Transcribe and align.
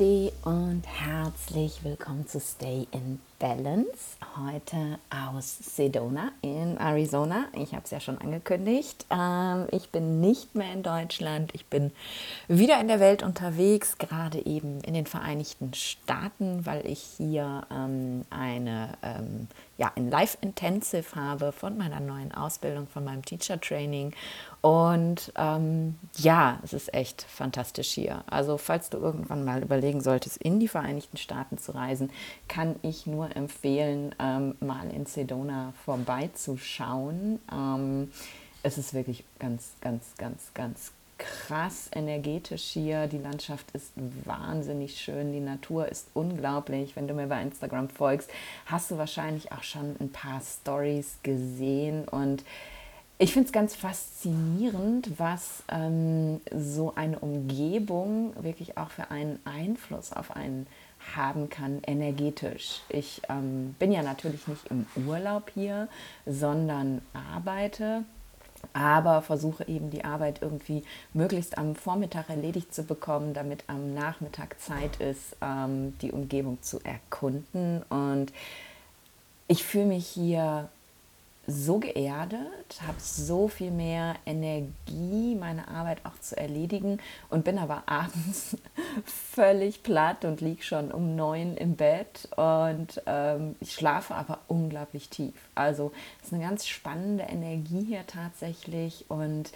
Namaste 0.00 0.32
und 0.44 0.82
herzlich 0.86 1.84
willkommen 1.84 2.26
zu 2.26 2.40
Stay 2.40 2.86
in 2.90 3.18
Balance. 3.40 4.18
Heute 4.36 4.98
aus 5.08 5.58
Sedona 5.74 6.30
in 6.42 6.76
Arizona. 6.76 7.46
Ich 7.54 7.72
habe 7.72 7.82
es 7.84 7.90
ja 7.90 7.98
schon 7.98 8.18
angekündigt. 8.18 9.06
Ähm, 9.10 9.66
ich 9.72 9.88
bin 9.88 10.20
nicht 10.20 10.54
mehr 10.54 10.72
in 10.72 10.82
Deutschland. 10.82 11.50
Ich 11.54 11.64
bin 11.66 11.90
wieder 12.48 12.78
in 12.80 12.86
der 12.86 13.00
Welt 13.00 13.22
unterwegs, 13.22 13.96
gerade 13.96 14.44
eben 14.44 14.80
in 14.82 14.92
den 14.92 15.06
Vereinigten 15.06 15.72
Staaten, 15.72 16.66
weil 16.66 16.86
ich 16.86 17.00
hier 17.00 17.66
ähm, 17.72 18.26
eine, 18.28 18.90
ähm, 19.02 19.48
ja, 19.78 19.90
ein 19.96 20.10
Live 20.10 20.36
Intensive 20.42 21.16
habe 21.16 21.50
von 21.50 21.78
meiner 21.78 21.98
neuen 21.98 22.32
Ausbildung, 22.32 22.88
von 22.88 23.04
meinem 23.04 23.24
Teacher 23.24 23.58
Training. 23.58 24.12
Und 24.60 25.32
ähm, 25.36 25.98
ja, 26.18 26.58
es 26.62 26.74
ist 26.74 26.92
echt 26.92 27.22
fantastisch 27.22 27.88
hier. 27.88 28.22
Also 28.28 28.58
falls 28.58 28.90
du 28.90 28.98
irgendwann 28.98 29.44
mal 29.44 29.62
überlegen 29.62 30.02
solltest, 30.02 30.36
in 30.36 30.60
die 30.60 30.68
Vereinigten 30.68 31.16
Staaten 31.16 31.56
zu 31.56 31.72
reisen, 31.72 32.10
kann 32.46 32.76
ich 32.82 33.06
nur 33.06 33.29
empfehlen, 33.34 34.14
ähm, 34.18 34.54
mal 34.60 34.90
in 34.90 35.06
Sedona 35.06 35.72
vorbeizuschauen. 35.84 37.40
Ähm, 37.52 38.10
es 38.62 38.78
ist 38.78 38.94
wirklich 38.94 39.24
ganz, 39.38 39.72
ganz, 39.80 40.04
ganz, 40.18 40.50
ganz 40.54 40.92
krass 41.20 41.90
energetisch 41.94 42.64
hier. 42.64 43.06
Die 43.06 43.18
Landschaft 43.18 43.70
ist 43.72 43.92
wahnsinnig 44.24 44.98
schön, 45.00 45.32
die 45.32 45.40
Natur 45.40 45.88
ist 45.88 46.08
unglaublich. 46.14 46.96
Wenn 46.96 47.06
du 47.06 47.14
mir 47.14 47.26
bei 47.26 47.42
Instagram 47.42 47.88
folgst, 47.88 48.30
hast 48.66 48.90
du 48.90 48.98
wahrscheinlich 48.98 49.52
auch 49.52 49.62
schon 49.62 49.96
ein 50.00 50.10
paar 50.10 50.40
Stories 50.40 51.18
gesehen 51.22 52.08
und 52.08 52.44
ich 53.22 53.34
finde 53.34 53.48
es 53.48 53.52
ganz 53.52 53.76
faszinierend, 53.76 55.18
was 55.18 55.62
ähm, 55.68 56.40
so 56.56 56.94
eine 56.94 57.18
Umgebung 57.18 58.32
wirklich 58.42 58.78
auch 58.78 58.90
für 58.90 59.10
einen 59.10 59.38
Einfluss 59.44 60.14
auf 60.14 60.34
einen 60.34 60.66
haben 61.14 61.48
kann, 61.48 61.82
energetisch. 61.86 62.82
Ich 62.88 63.22
ähm, 63.28 63.74
bin 63.78 63.92
ja 63.92 64.02
natürlich 64.02 64.46
nicht 64.46 64.66
im 64.70 64.86
Urlaub 65.06 65.50
hier, 65.54 65.88
sondern 66.26 67.02
arbeite 67.34 68.04
aber 68.72 69.22
versuche 69.22 69.66
eben 69.68 69.90
die 69.90 70.04
Arbeit 70.04 70.42
irgendwie 70.42 70.84
möglichst 71.12 71.58
am 71.58 71.74
Vormittag 71.74 72.28
erledigt 72.28 72.74
zu 72.74 72.84
bekommen, 72.84 73.34
damit 73.34 73.64
am 73.66 73.94
Nachmittag 73.94 74.60
Zeit 74.60 75.00
ist, 75.00 75.36
ähm, 75.40 75.98
die 76.00 76.12
Umgebung 76.12 76.62
zu 76.62 76.80
erkunden. 76.84 77.82
Und 77.88 78.32
ich 79.48 79.64
fühle 79.64 79.86
mich 79.86 80.06
hier 80.06 80.68
so 81.46 81.78
geerdet, 81.78 82.80
habe 82.86 83.00
so 83.00 83.48
viel 83.48 83.70
mehr 83.70 84.14
Energie, 84.26 85.34
meine 85.34 85.68
Arbeit 85.68 86.04
auch 86.04 86.18
zu 86.20 86.36
erledigen 86.36 86.98
und 87.28 87.44
bin 87.44 87.58
aber 87.58 87.84
abends 87.86 88.56
völlig 89.04 89.82
platt 89.82 90.24
und 90.24 90.40
liege 90.40 90.62
schon 90.62 90.92
um 90.92 91.16
neun 91.16 91.56
im 91.56 91.76
Bett 91.76 92.28
und 92.36 93.02
ähm, 93.06 93.56
ich 93.60 93.72
schlafe 93.72 94.14
aber 94.14 94.40
unglaublich 94.48 95.08
tief. 95.08 95.34
Also 95.54 95.92
es 96.20 96.28
ist 96.28 96.34
eine 96.34 96.44
ganz 96.44 96.66
spannende 96.66 97.24
Energie 97.24 97.84
hier 97.84 98.06
tatsächlich 98.06 99.06
und 99.08 99.50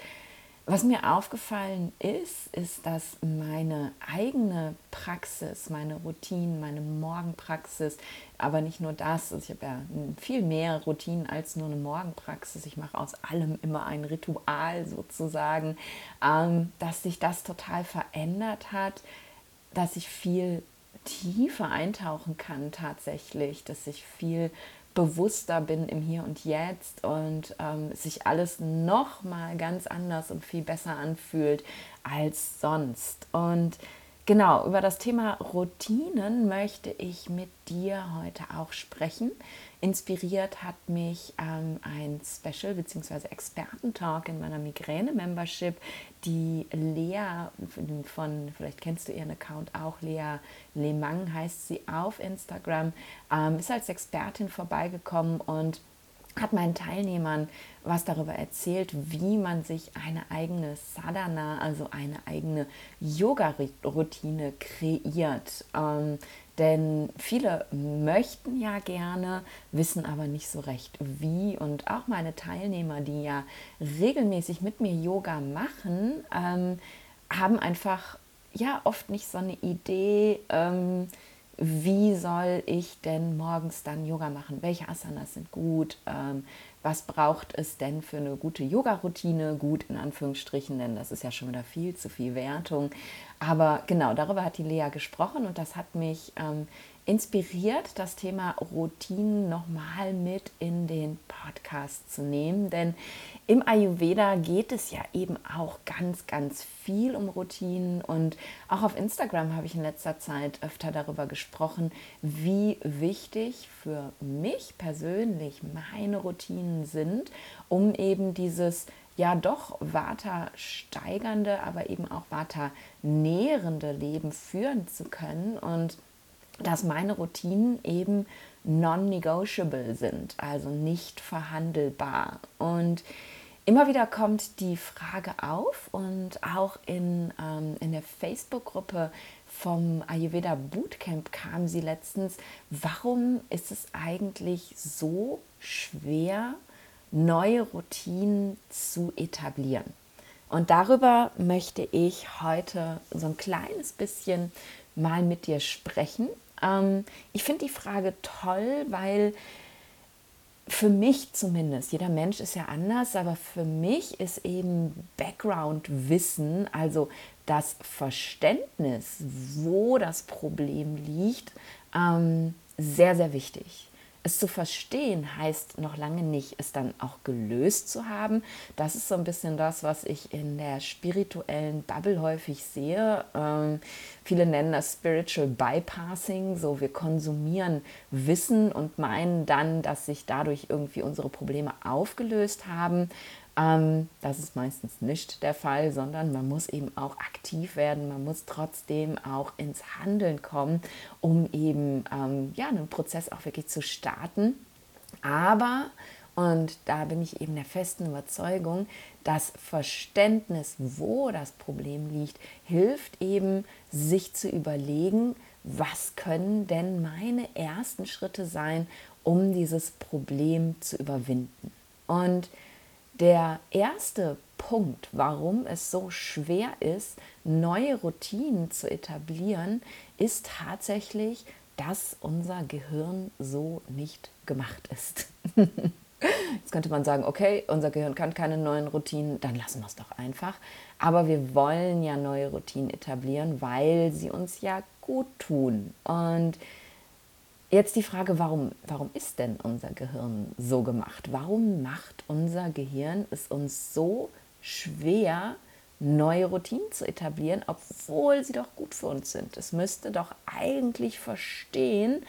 was 0.66 0.82
mir 0.82 1.12
aufgefallen 1.12 1.92
ist, 1.98 2.54
ist, 2.56 2.86
dass 2.86 3.18
meine 3.20 3.92
eigene 4.00 4.74
Praxis, 4.90 5.68
meine 5.68 5.96
Routinen, 5.96 6.58
meine 6.58 6.80
Morgenpraxis, 6.80 7.98
aber 8.38 8.62
nicht 8.62 8.80
nur 8.80 8.94
das, 8.94 9.30
also 9.32 9.44
ich 9.44 9.50
habe 9.50 9.66
ja 9.66 9.82
viel 10.16 10.40
mehr 10.40 10.82
Routinen 10.84 11.26
als 11.26 11.56
nur 11.56 11.66
eine 11.66 11.76
Morgenpraxis, 11.76 12.64
ich 12.64 12.78
mache 12.78 12.96
aus 12.96 13.12
allem 13.22 13.58
immer 13.60 13.84
ein 13.84 14.06
Ritual 14.06 14.86
sozusagen, 14.86 15.76
ähm, 16.24 16.72
dass 16.78 17.02
sich 17.02 17.18
das 17.18 17.42
total 17.42 17.84
verändert 17.84 18.72
hat, 18.72 19.02
dass 19.74 19.96
ich 19.96 20.08
viel 20.08 20.62
tiefer 21.04 21.68
eintauchen 21.68 22.38
kann 22.38 22.72
tatsächlich, 22.72 23.64
dass 23.64 23.86
ich 23.86 24.02
viel 24.06 24.50
bewusster 24.94 25.60
bin 25.60 25.88
im 25.88 26.00
Hier 26.00 26.24
und 26.24 26.44
Jetzt 26.44 27.04
und 27.04 27.54
ähm, 27.58 27.94
sich 27.94 28.26
alles 28.26 28.60
noch 28.60 29.22
mal 29.22 29.56
ganz 29.56 29.86
anders 29.86 30.30
und 30.30 30.44
viel 30.44 30.62
besser 30.62 30.96
anfühlt 30.96 31.64
als 32.02 32.60
sonst. 32.60 33.26
Und 33.32 33.76
genau, 34.24 34.66
über 34.66 34.80
das 34.80 34.98
Thema 34.98 35.34
Routinen 35.34 36.48
möchte 36.48 36.90
ich 36.90 37.28
mit 37.28 37.50
dir 37.68 38.04
heute 38.22 38.44
auch 38.56 38.72
sprechen. 38.72 39.32
Inspiriert 39.84 40.62
hat 40.62 40.88
mich 40.88 41.34
ähm, 41.36 41.78
ein 41.82 42.18
Special 42.24 42.72
bzw. 42.72 43.28
Expertentalk 43.28 44.30
in 44.30 44.40
meiner 44.40 44.58
Migräne-Membership, 44.58 45.76
die 46.24 46.66
Lea 46.72 47.50
von, 48.14 48.50
vielleicht 48.56 48.80
kennst 48.80 49.08
du 49.08 49.12
ihren 49.12 49.32
Account 49.32 49.74
auch, 49.74 50.00
Lea 50.00 50.38
Lemang 50.74 51.34
heißt 51.34 51.68
sie 51.68 51.82
auf 51.86 52.18
Instagram, 52.18 52.94
ähm, 53.30 53.58
ist 53.58 53.70
als 53.70 53.90
Expertin 53.90 54.48
vorbeigekommen 54.48 55.42
und 55.42 55.82
hat 56.40 56.54
meinen 56.54 56.74
Teilnehmern 56.74 57.48
was 57.84 58.04
darüber 58.04 58.32
erzählt, 58.32 58.90
wie 58.94 59.36
man 59.36 59.62
sich 59.62 59.90
eine 59.94 60.22
eigene 60.30 60.76
Sadhana, 60.76 61.58
also 61.58 61.88
eine 61.90 62.16
eigene 62.26 62.66
Yoga-Routine 63.00 64.54
kreiert. 64.58 65.66
Ähm, 65.74 66.18
denn 66.58 67.08
viele 67.16 67.66
möchten 67.72 68.60
ja 68.60 68.78
gerne, 68.78 69.42
wissen 69.72 70.06
aber 70.06 70.26
nicht 70.26 70.48
so 70.48 70.60
recht 70.60 70.96
wie. 71.00 71.56
Und 71.58 71.88
auch 71.90 72.06
meine 72.06 72.36
Teilnehmer, 72.36 73.00
die 73.00 73.24
ja 73.24 73.44
regelmäßig 73.80 74.60
mit 74.60 74.80
mir 74.80 74.92
Yoga 74.92 75.40
machen, 75.40 76.24
ähm, 76.34 76.78
haben 77.30 77.58
einfach 77.58 78.18
ja 78.52 78.80
oft 78.84 79.10
nicht 79.10 79.26
so 79.26 79.38
eine 79.38 79.54
Idee, 79.54 80.40
ähm, 80.48 81.08
wie 81.56 82.16
soll 82.16 82.62
ich 82.66 83.00
denn 83.02 83.36
morgens 83.36 83.84
dann 83.84 84.04
Yoga 84.06 84.28
machen? 84.28 84.58
Welche 84.60 84.88
Asanas 84.88 85.34
sind 85.34 85.52
gut? 85.52 85.98
Ähm, 86.06 86.44
was 86.82 87.02
braucht 87.02 87.56
es 87.56 87.76
denn 87.76 88.02
für 88.02 88.16
eine 88.16 88.36
gute 88.36 88.64
Yoga-Routine? 88.64 89.54
Gut 89.56 89.86
in 89.88 89.96
Anführungsstrichen, 89.96 90.78
denn 90.78 90.96
das 90.96 91.12
ist 91.12 91.22
ja 91.22 91.30
schon 91.30 91.48
wieder 91.48 91.62
viel 91.62 91.94
zu 91.94 92.08
viel 92.08 92.34
Wertung. 92.34 92.90
Aber 93.48 93.82
genau, 93.86 94.14
darüber 94.14 94.44
hat 94.44 94.58
die 94.58 94.62
Lea 94.62 94.88
gesprochen 94.90 95.46
und 95.46 95.58
das 95.58 95.76
hat 95.76 95.94
mich 95.94 96.32
ähm, 96.36 96.66
inspiriert, 97.06 97.98
das 97.98 98.16
Thema 98.16 98.52
Routinen 98.52 99.50
nochmal 99.50 100.14
mit 100.14 100.52
in 100.58 100.86
den 100.86 101.18
Podcast 101.28 102.10
zu 102.10 102.22
nehmen. 102.22 102.70
Denn 102.70 102.94
im 103.46 103.66
Ayurveda 103.66 104.36
geht 104.36 104.72
es 104.72 104.90
ja 104.90 105.00
eben 105.12 105.36
auch 105.54 105.80
ganz, 105.84 106.26
ganz 106.26 106.62
viel 106.62 107.14
um 107.14 107.28
Routinen. 107.28 108.00
Und 108.00 108.38
auch 108.68 108.82
auf 108.82 108.96
Instagram 108.96 109.54
habe 109.54 109.66
ich 109.66 109.74
in 109.74 109.82
letzter 109.82 110.18
Zeit 110.18 110.58
öfter 110.62 110.92
darüber 110.92 111.26
gesprochen, 111.26 111.92
wie 112.22 112.78
wichtig 112.82 113.68
für 113.82 114.12
mich 114.20 114.74
persönlich 114.78 115.60
meine 115.62 116.16
Routinen 116.16 116.86
sind, 116.86 117.30
um 117.68 117.94
eben 117.94 118.32
dieses 118.32 118.86
ja 119.16 119.34
doch 119.34 119.76
Vata 119.80 120.50
steigernde, 120.54 121.62
aber 121.62 121.90
eben 121.90 122.10
auch 122.10 122.24
Vata 122.30 122.70
nährende 123.02 123.92
Leben 123.92 124.32
führen 124.32 124.88
zu 124.88 125.04
können. 125.04 125.58
Und 125.58 125.98
dass 126.58 126.84
meine 126.84 127.14
Routinen 127.14 127.78
eben 127.84 128.26
non-negotiable 128.64 129.94
sind, 129.94 130.34
also 130.38 130.70
nicht 130.70 131.20
verhandelbar. 131.20 132.40
Und 132.58 133.04
immer 133.66 133.86
wieder 133.86 134.06
kommt 134.06 134.60
die 134.60 134.76
Frage 134.76 135.34
auf 135.42 135.88
und 135.92 136.42
auch 136.42 136.78
in, 136.86 137.32
ähm, 137.40 137.76
in 137.80 137.92
der 137.92 138.02
Facebook-Gruppe 138.02 139.10
vom 139.46 140.02
Ayurveda 140.06 140.54
Bootcamp 140.54 141.30
kam 141.32 141.68
sie 141.68 141.80
letztens, 141.80 142.36
warum 142.70 143.40
ist 143.50 143.70
es 143.70 143.86
eigentlich 143.92 144.74
so 144.76 145.40
schwer, 145.60 146.54
neue 147.14 147.62
Routinen 147.62 148.58
zu 148.70 149.12
etablieren? 149.16 149.92
Und 150.48 150.70
darüber 150.70 151.30
möchte 151.38 151.88
ich 151.90 152.42
heute 152.42 153.00
so 153.10 153.26
ein 153.26 153.36
kleines 153.36 153.92
bisschen 153.92 154.52
mal 154.94 155.22
mit 155.22 155.46
dir 155.46 155.60
sprechen 155.60 156.28
ähm, 156.64 157.04
ich 157.32 157.44
finde 157.44 157.66
die 157.66 157.70
Frage 157.70 158.14
toll, 158.22 158.86
weil 158.88 159.34
für 160.66 160.88
mich 160.88 161.32
zumindest, 161.34 161.92
jeder 161.92 162.08
Mensch 162.08 162.40
ist 162.40 162.56
ja 162.56 162.64
anders, 162.66 163.16
aber 163.16 163.36
für 163.36 163.64
mich 163.64 164.18
ist 164.18 164.46
eben 164.46 165.06
Background-Wissen, 165.18 166.68
also 166.72 167.10
das 167.44 167.76
Verständnis, 167.82 169.16
wo 169.18 169.98
das 169.98 170.22
Problem 170.22 170.96
liegt, 170.96 171.52
ähm, 171.94 172.54
sehr, 172.78 173.14
sehr 173.14 173.34
wichtig. 173.34 173.88
Es 174.26 174.38
zu 174.38 174.48
verstehen 174.48 175.36
heißt 175.36 175.78
noch 175.78 175.98
lange 175.98 176.22
nicht, 176.22 176.54
es 176.56 176.72
dann 176.72 176.94
auch 176.98 177.18
gelöst 177.24 177.90
zu 177.90 178.08
haben. 178.08 178.42
Das 178.74 178.94
ist 178.94 179.06
so 179.06 179.14
ein 179.16 179.24
bisschen 179.24 179.58
das, 179.58 179.82
was 179.82 180.02
ich 180.04 180.32
in 180.32 180.56
der 180.56 180.80
spirituellen 180.80 181.82
Bubble 181.82 182.22
häufig 182.22 182.64
sehe. 182.64 183.22
Ähm, 183.34 183.80
viele 184.24 184.46
nennen 184.46 184.72
das 184.72 184.94
Spiritual 184.94 185.46
Bypassing. 185.46 186.56
So, 186.56 186.80
wir 186.80 186.90
konsumieren 186.90 187.82
Wissen 188.10 188.72
und 188.72 188.98
meinen 188.98 189.44
dann, 189.44 189.82
dass 189.82 190.06
sich 190.06 190.24
dadurch 190.24 190.68
irgendwie 190.70 191.02
unsere 191.02 191.28
Probleme 191.28 191.74
aufgelöst 191.84 192.66
haben. 192.66 193.10
Ähm, 193.56 194.08
das 194.20 194.38
ist 194.38 194.56
meistens 194.56 195.00
nicht 195.00 195.42
der 195.42 195.54
Fall, 195.54 195.92
sondern 195.92 196.32
man 196.32 196.48
muss 196.48 196.68
eben 196.68 196.90
auch 196.96 197.18
aktiv 197.18 197.76
werden, 197.76 198.08
man 198.08 198.24
muss 198.24 198.44
trotzdem 198.46 199.16
auch 199.18 199.52
ins 199.56 199.82
Handeln 199.98 200.42
kommen, 200.42 200.80
um 201.20 201.48
eben 201.52 202.04
ähm, 202.12 202.52
ja, 202.56 202.68
einen 202.68 202.88
Prozess 202.88 203.30
auch 203.30 203.44
wirklich 203.44 203.68
zu 203.68 203.80
starten. 203.80 204.54
Aber, 205.22 205.86
und 206.34 206.76
da 206.86 207.04
bin 207.04 207.22
ich 207.22 207.40
eben 207.40 207.54
der 207.54 207.64
festen 207.64 208.06
Überzeugung, 208.06 208.86
das 209.22 209.52
Verständnis, 209.56 210.74
wo 210.78 211.30
das 211.30 211.52
Problem 211.52 212.10
liegt, 212.10 212.38
hilft 212.64 213.22
eben, 213.22 213.64
sich 213.92 214.34
zu 214.34 214.48
überlegen, 214.48 215.36
was 215.62 216.14
können 216.16 216.66
denn 216.66 217.00
meine 217.00 217.48
ersten 217.54 218.04
Schritte 218.04 218.44
sein, 218.46 218.86
um 219.22 219.54
dieses 219.54 219.92
Problem 219.92 220.74
zu 220.80 220.96
überwinden. 220.96 221.72
Und 222.06 222.50
der 223.20 223.60
erste 223.70 224.36
Punkt, 224.58 225.08
warum 225.12 225.66
es 225.66 225.90
so 225.90 226.10
schwer 226.10 226.68
ist, 226.80 227.16
neue 227.44 227.96
Routinen 227.96 228.70
zu 228.70 228.90
etablieren, 228.90 229.82
ist 230.16 230.46
tatsächlich, 230.58 231.44
dass 231.76 232.16
unser 232.20 232.62
Gehirn 232.64 233.30
so 233.38 233.82
nicht 233.88 234.30
gemacht 234.46 234.88
ist. 234.92 235.26
Jetzt 236.54 236.72
könnte 236.72 236.88
man 236.88 237.04
sagen, 237.04 237.24
okay, 237.24 237.64
unser 237.66 237.90
Gehirn 237.90 238.14
kann 238.14 238.32
keine 238.32 238.56
neuen 238.56 238.88
Routinen, 238.88 239.40
dann 239.40 239.54
lassen 239.56 239.80
wir 239.80 239.86
es 239.86 239.96
doch 239.96 240.10
einfach. 240.12 240.54
Aber 240.98 241.28
wir 241.28 241.54
wollen 241.54 242.02
ja 242.02 242.16
neue 242.16 242.50
Routinen 242.50 242.90
etablieren, 242.90 243.60
weil 243.60 244.12
sie 244.12 244.30
uns 244.30 244.62
ja 244.62 244.82
gut 245.02 245.26
tun. 245.38 245.92
Und 246.04 246.58
jetzt 247.74 247.96
die 247.96 248.02
Frage, 248.02 248.38
warum, 248.38 248.72
warum 248.86 249.10
ist 249.14 249.38
denn 249.38 249.56
unser 249.62 249.90
Gehirn 249.90 250.54
so 250.56 250.82
gemacht? 250.82 251.30
Warum 251.30 251.82
macht 251.82 252.24
unser 252.26 252.70
Gehirn 252.70 253.26
es 253.30 253.48
uns 253.48 253.92
so 253.92 254.30
schwer, 254.62 255.56
neue 256.00 256.46
Routinen 256.46 256.90
zu 256.90 257.06
etablieren, 257.06 257.62
obwohl 257.66 258.44
sie 258.44 258.52
doch 258.52 258.68
gut 258.76 258.94
für 258.94 259.08
uns 259.08 259.32
sind? 259.32 259.56
Es 259.56 259.72
müsste 259.72 260.10
doch 260.10 260.34
eigentlich 260.46 261.18
verstehen, 261.18 262.22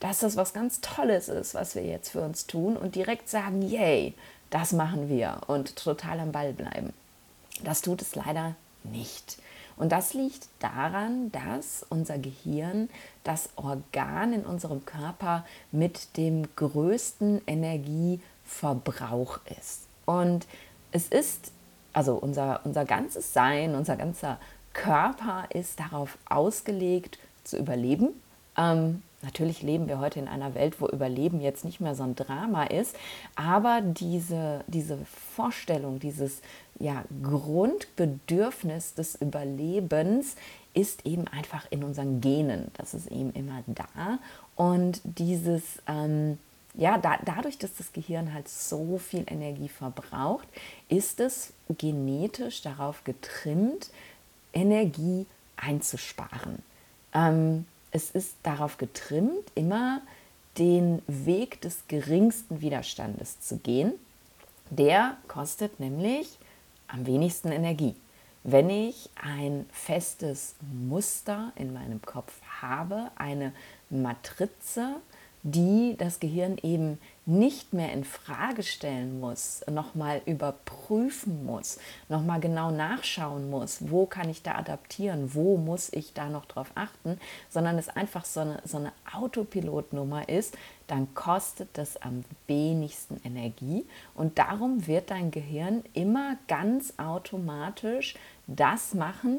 dass 0.00 0.20
das 0.20 0.36
was 0.36 0.52
ganz 0.52 0.80
Tolles 0.80 1.28
ist, 1.28 1.54
was 1.54 1.74
wir 1.74 1.84
jetzt 1.84 2.10
für 2.10 2.22
uns 2.22 2.46
tun 2.46 2.76
und 2.76 2.94
direkt 2.94 3.28
sagen, 3.28 3.62
yay, 3.62 4.14
das 4.50 4.72
machen 4.72 5.08
wir 5.08 5.42
und 5.46 5.76
total 5.76 6.20
am 6.20 6.32
Ball 6.32 6.52
bleiben. 6.52 6.92
Das 7.62 7.82
tut 7.82 8.02
es 8.02 8.14
leider 8.14 8.54
nicht. 8.82 9.38
Und 9.80 9.90
das 9.92 10.12
liegt 10.12 10.48
daran, 10.58 11.32
dass 11.32 11.86
unser 11.88 12.18
Gehirn 12.18 12.90
das 13.24 13.48
Organ 13.56 14.34
in 14.34 14.44
unserem 14.44 14.84
Körper 14.84 15.46
mit 15.72 16.18
dem 16.18 16.54
größten 16.54 17.40
Energieverbrauch 17.46 19.40
ist. 19.58 19.86
Und 20.04 20.46
es 20.92 21.08
ist, 21.08 21.52
also 21.94 22.16
unser, 22.16 22.60
unser 22.64 22.84
ganzes 22.84 23.32
Sein, 23.32 23.74
unser 23.74 23.96
ganzer 23.96 24.38
Körper 24.74 25.44
ist 25.48 25.80
darauf 25.80 26.18
ausgelegt 26.28 27.18
zu 27.44 27.56
überleben. 27.56 28.10
Ähm, 28.58 29.02
Natürlich 29.22 29.62
leben 29.62 29.86
wir 29.86 29.98
heute 29.98 30.18
in 30.18 30.28
einer 30.28 30.54
Welt, 30.54 30.80
wo 30.80 30.88
Überleben 30.88 31.40
jetzt 31.40 31.64
nicht 31.64 31.80
mehr 31.80 31.94
so 31.94 32.04
ein 32.04 32.14
Drama 32.14 32.64
ist, 32.64 32.96
aber 33.36 33.82
diese, 33.82 34.64
diese 34.66 34.98
Vorstellung, 35.36 36.00
dieses 36.00 36.40
ja, 36.78 37.04
Grundbedürfnis 37.22 38.94
des 38.94 39.16
Überlebens 39.16 40.36
ist 40.72 41.04
eben 41.04 41.28
einfach 41.28 41.66
in 41.70 41.84
unseren 41.84 42.20
Genen. 42.22 42.70
Das 42.78 42.94
ist 42.94 43.08
eben 43.08 43.32
immer 43.34 43.62
da. 43.66 44.18
Und 44.56 45.00
dieses, 45.04 45.62
ähm, 45.86 46.38
ja, 46.74 46.96
da, 46.96 47.18
dadurch, 47.24 47.58
dass 47.58 47.76
das 47.76 47.92
Gehirn 47.92 48.32
halt 48.32 48.48
so 48.48 48.96
viel 48.98 49.24
Energie 49.26 49.68
verbraucht, 49.68 50.48
ist 50.88 51.20
es 51.20 51.52
genetisch 51.76 52.62
darauf 52.62 53.04
getrimmt, 53.04 53.90
Energie 54.52 55.26
einzusparen. 55.56 56.62
Ähm, 57.12 57.66
es 57.90 58.10
ist 58.10 58.34
darauf 58.42 58.78
getrimmt, 58.78 59.50
immer 59.54 60.00
den 60.58 61.02
Weg 61.06 61.60
des 61.60 61.86
geringsten 61.88 62.60
Widerstandes 62.60 63.40
zu 63.40 63.58
gehen. 63.58 63.92
Der 64.70 65.16
kostet 65.28 65.80
nämlich 65.80 66.38
am 66.88 67.06
wenigsten 67.06 67.52
Energie. 67.52 67.94
Wenn 68.42 68.70
ich 68.70 69.10
ein 69.22 69.66
festes 69.72 70.54
Muster 70.72 71.52
in 71.56 71.72
meinem 71.72 72.00
Kopf 72.02 72.32
habe, 72.60 73.10
eine 73.16 73.52
Matrize, 73.90 74.96
die 75.42 75.94
das 75.98 76.20
Gehirn 76.20 76.56
eben 76.62 76.98
nicht 77.30 77.72
mehr 77.72 77.92
in 77.92 78.02
Frage 78.02 78.64
stellen 78.64 79.20
muss, 79.20 79.64
nochmal 79.70 80.20
überprüfen 80.26 81.46
muss, 81.46 81.78
nochmal 82.08 82.40
genau 82.40 82.72
nachschauen 82.72 83.48
muss, 83.50 83.88
wo 83.88 84.04
kann 84.06 84.28
ich 84.28 84.42
da 84.42 84.56
adaptieren, 84.56 85.32
wo 85.32 85.56
muss 85.56 85.92
ich 85.92 86.12
da 86.12 86.28
noch 86.28 86.44
drauf 86.46 86.72
achten, 86.74 87.20
sondern 87.48 87.78
es 87.78 87.88
einfach 87.88 88.24
so 88.24 88.40
eine, 88.40 88.60
so 88.64 88.78
eine 88.78 88.92
Autopilotnummer 89.12 90.28
ist, 90.28 90.58
dann 90.88 91.14
kostet 91.14 91.68
das 91.74 91.96
am 91.98 92.24
wenigsten 92.48 93.20
Energie 93.24 93.86
und 94.16 94.38
darum 94.38 94.88
wird 94.88 95.12
dein 95.12 95.30
Gehirn 95.30 95.84
immer 95.94 96.36
ganz 96.48 96.94
automatisch 96.96 98.16
das 98.48 98.92
machen, 98.92 99.38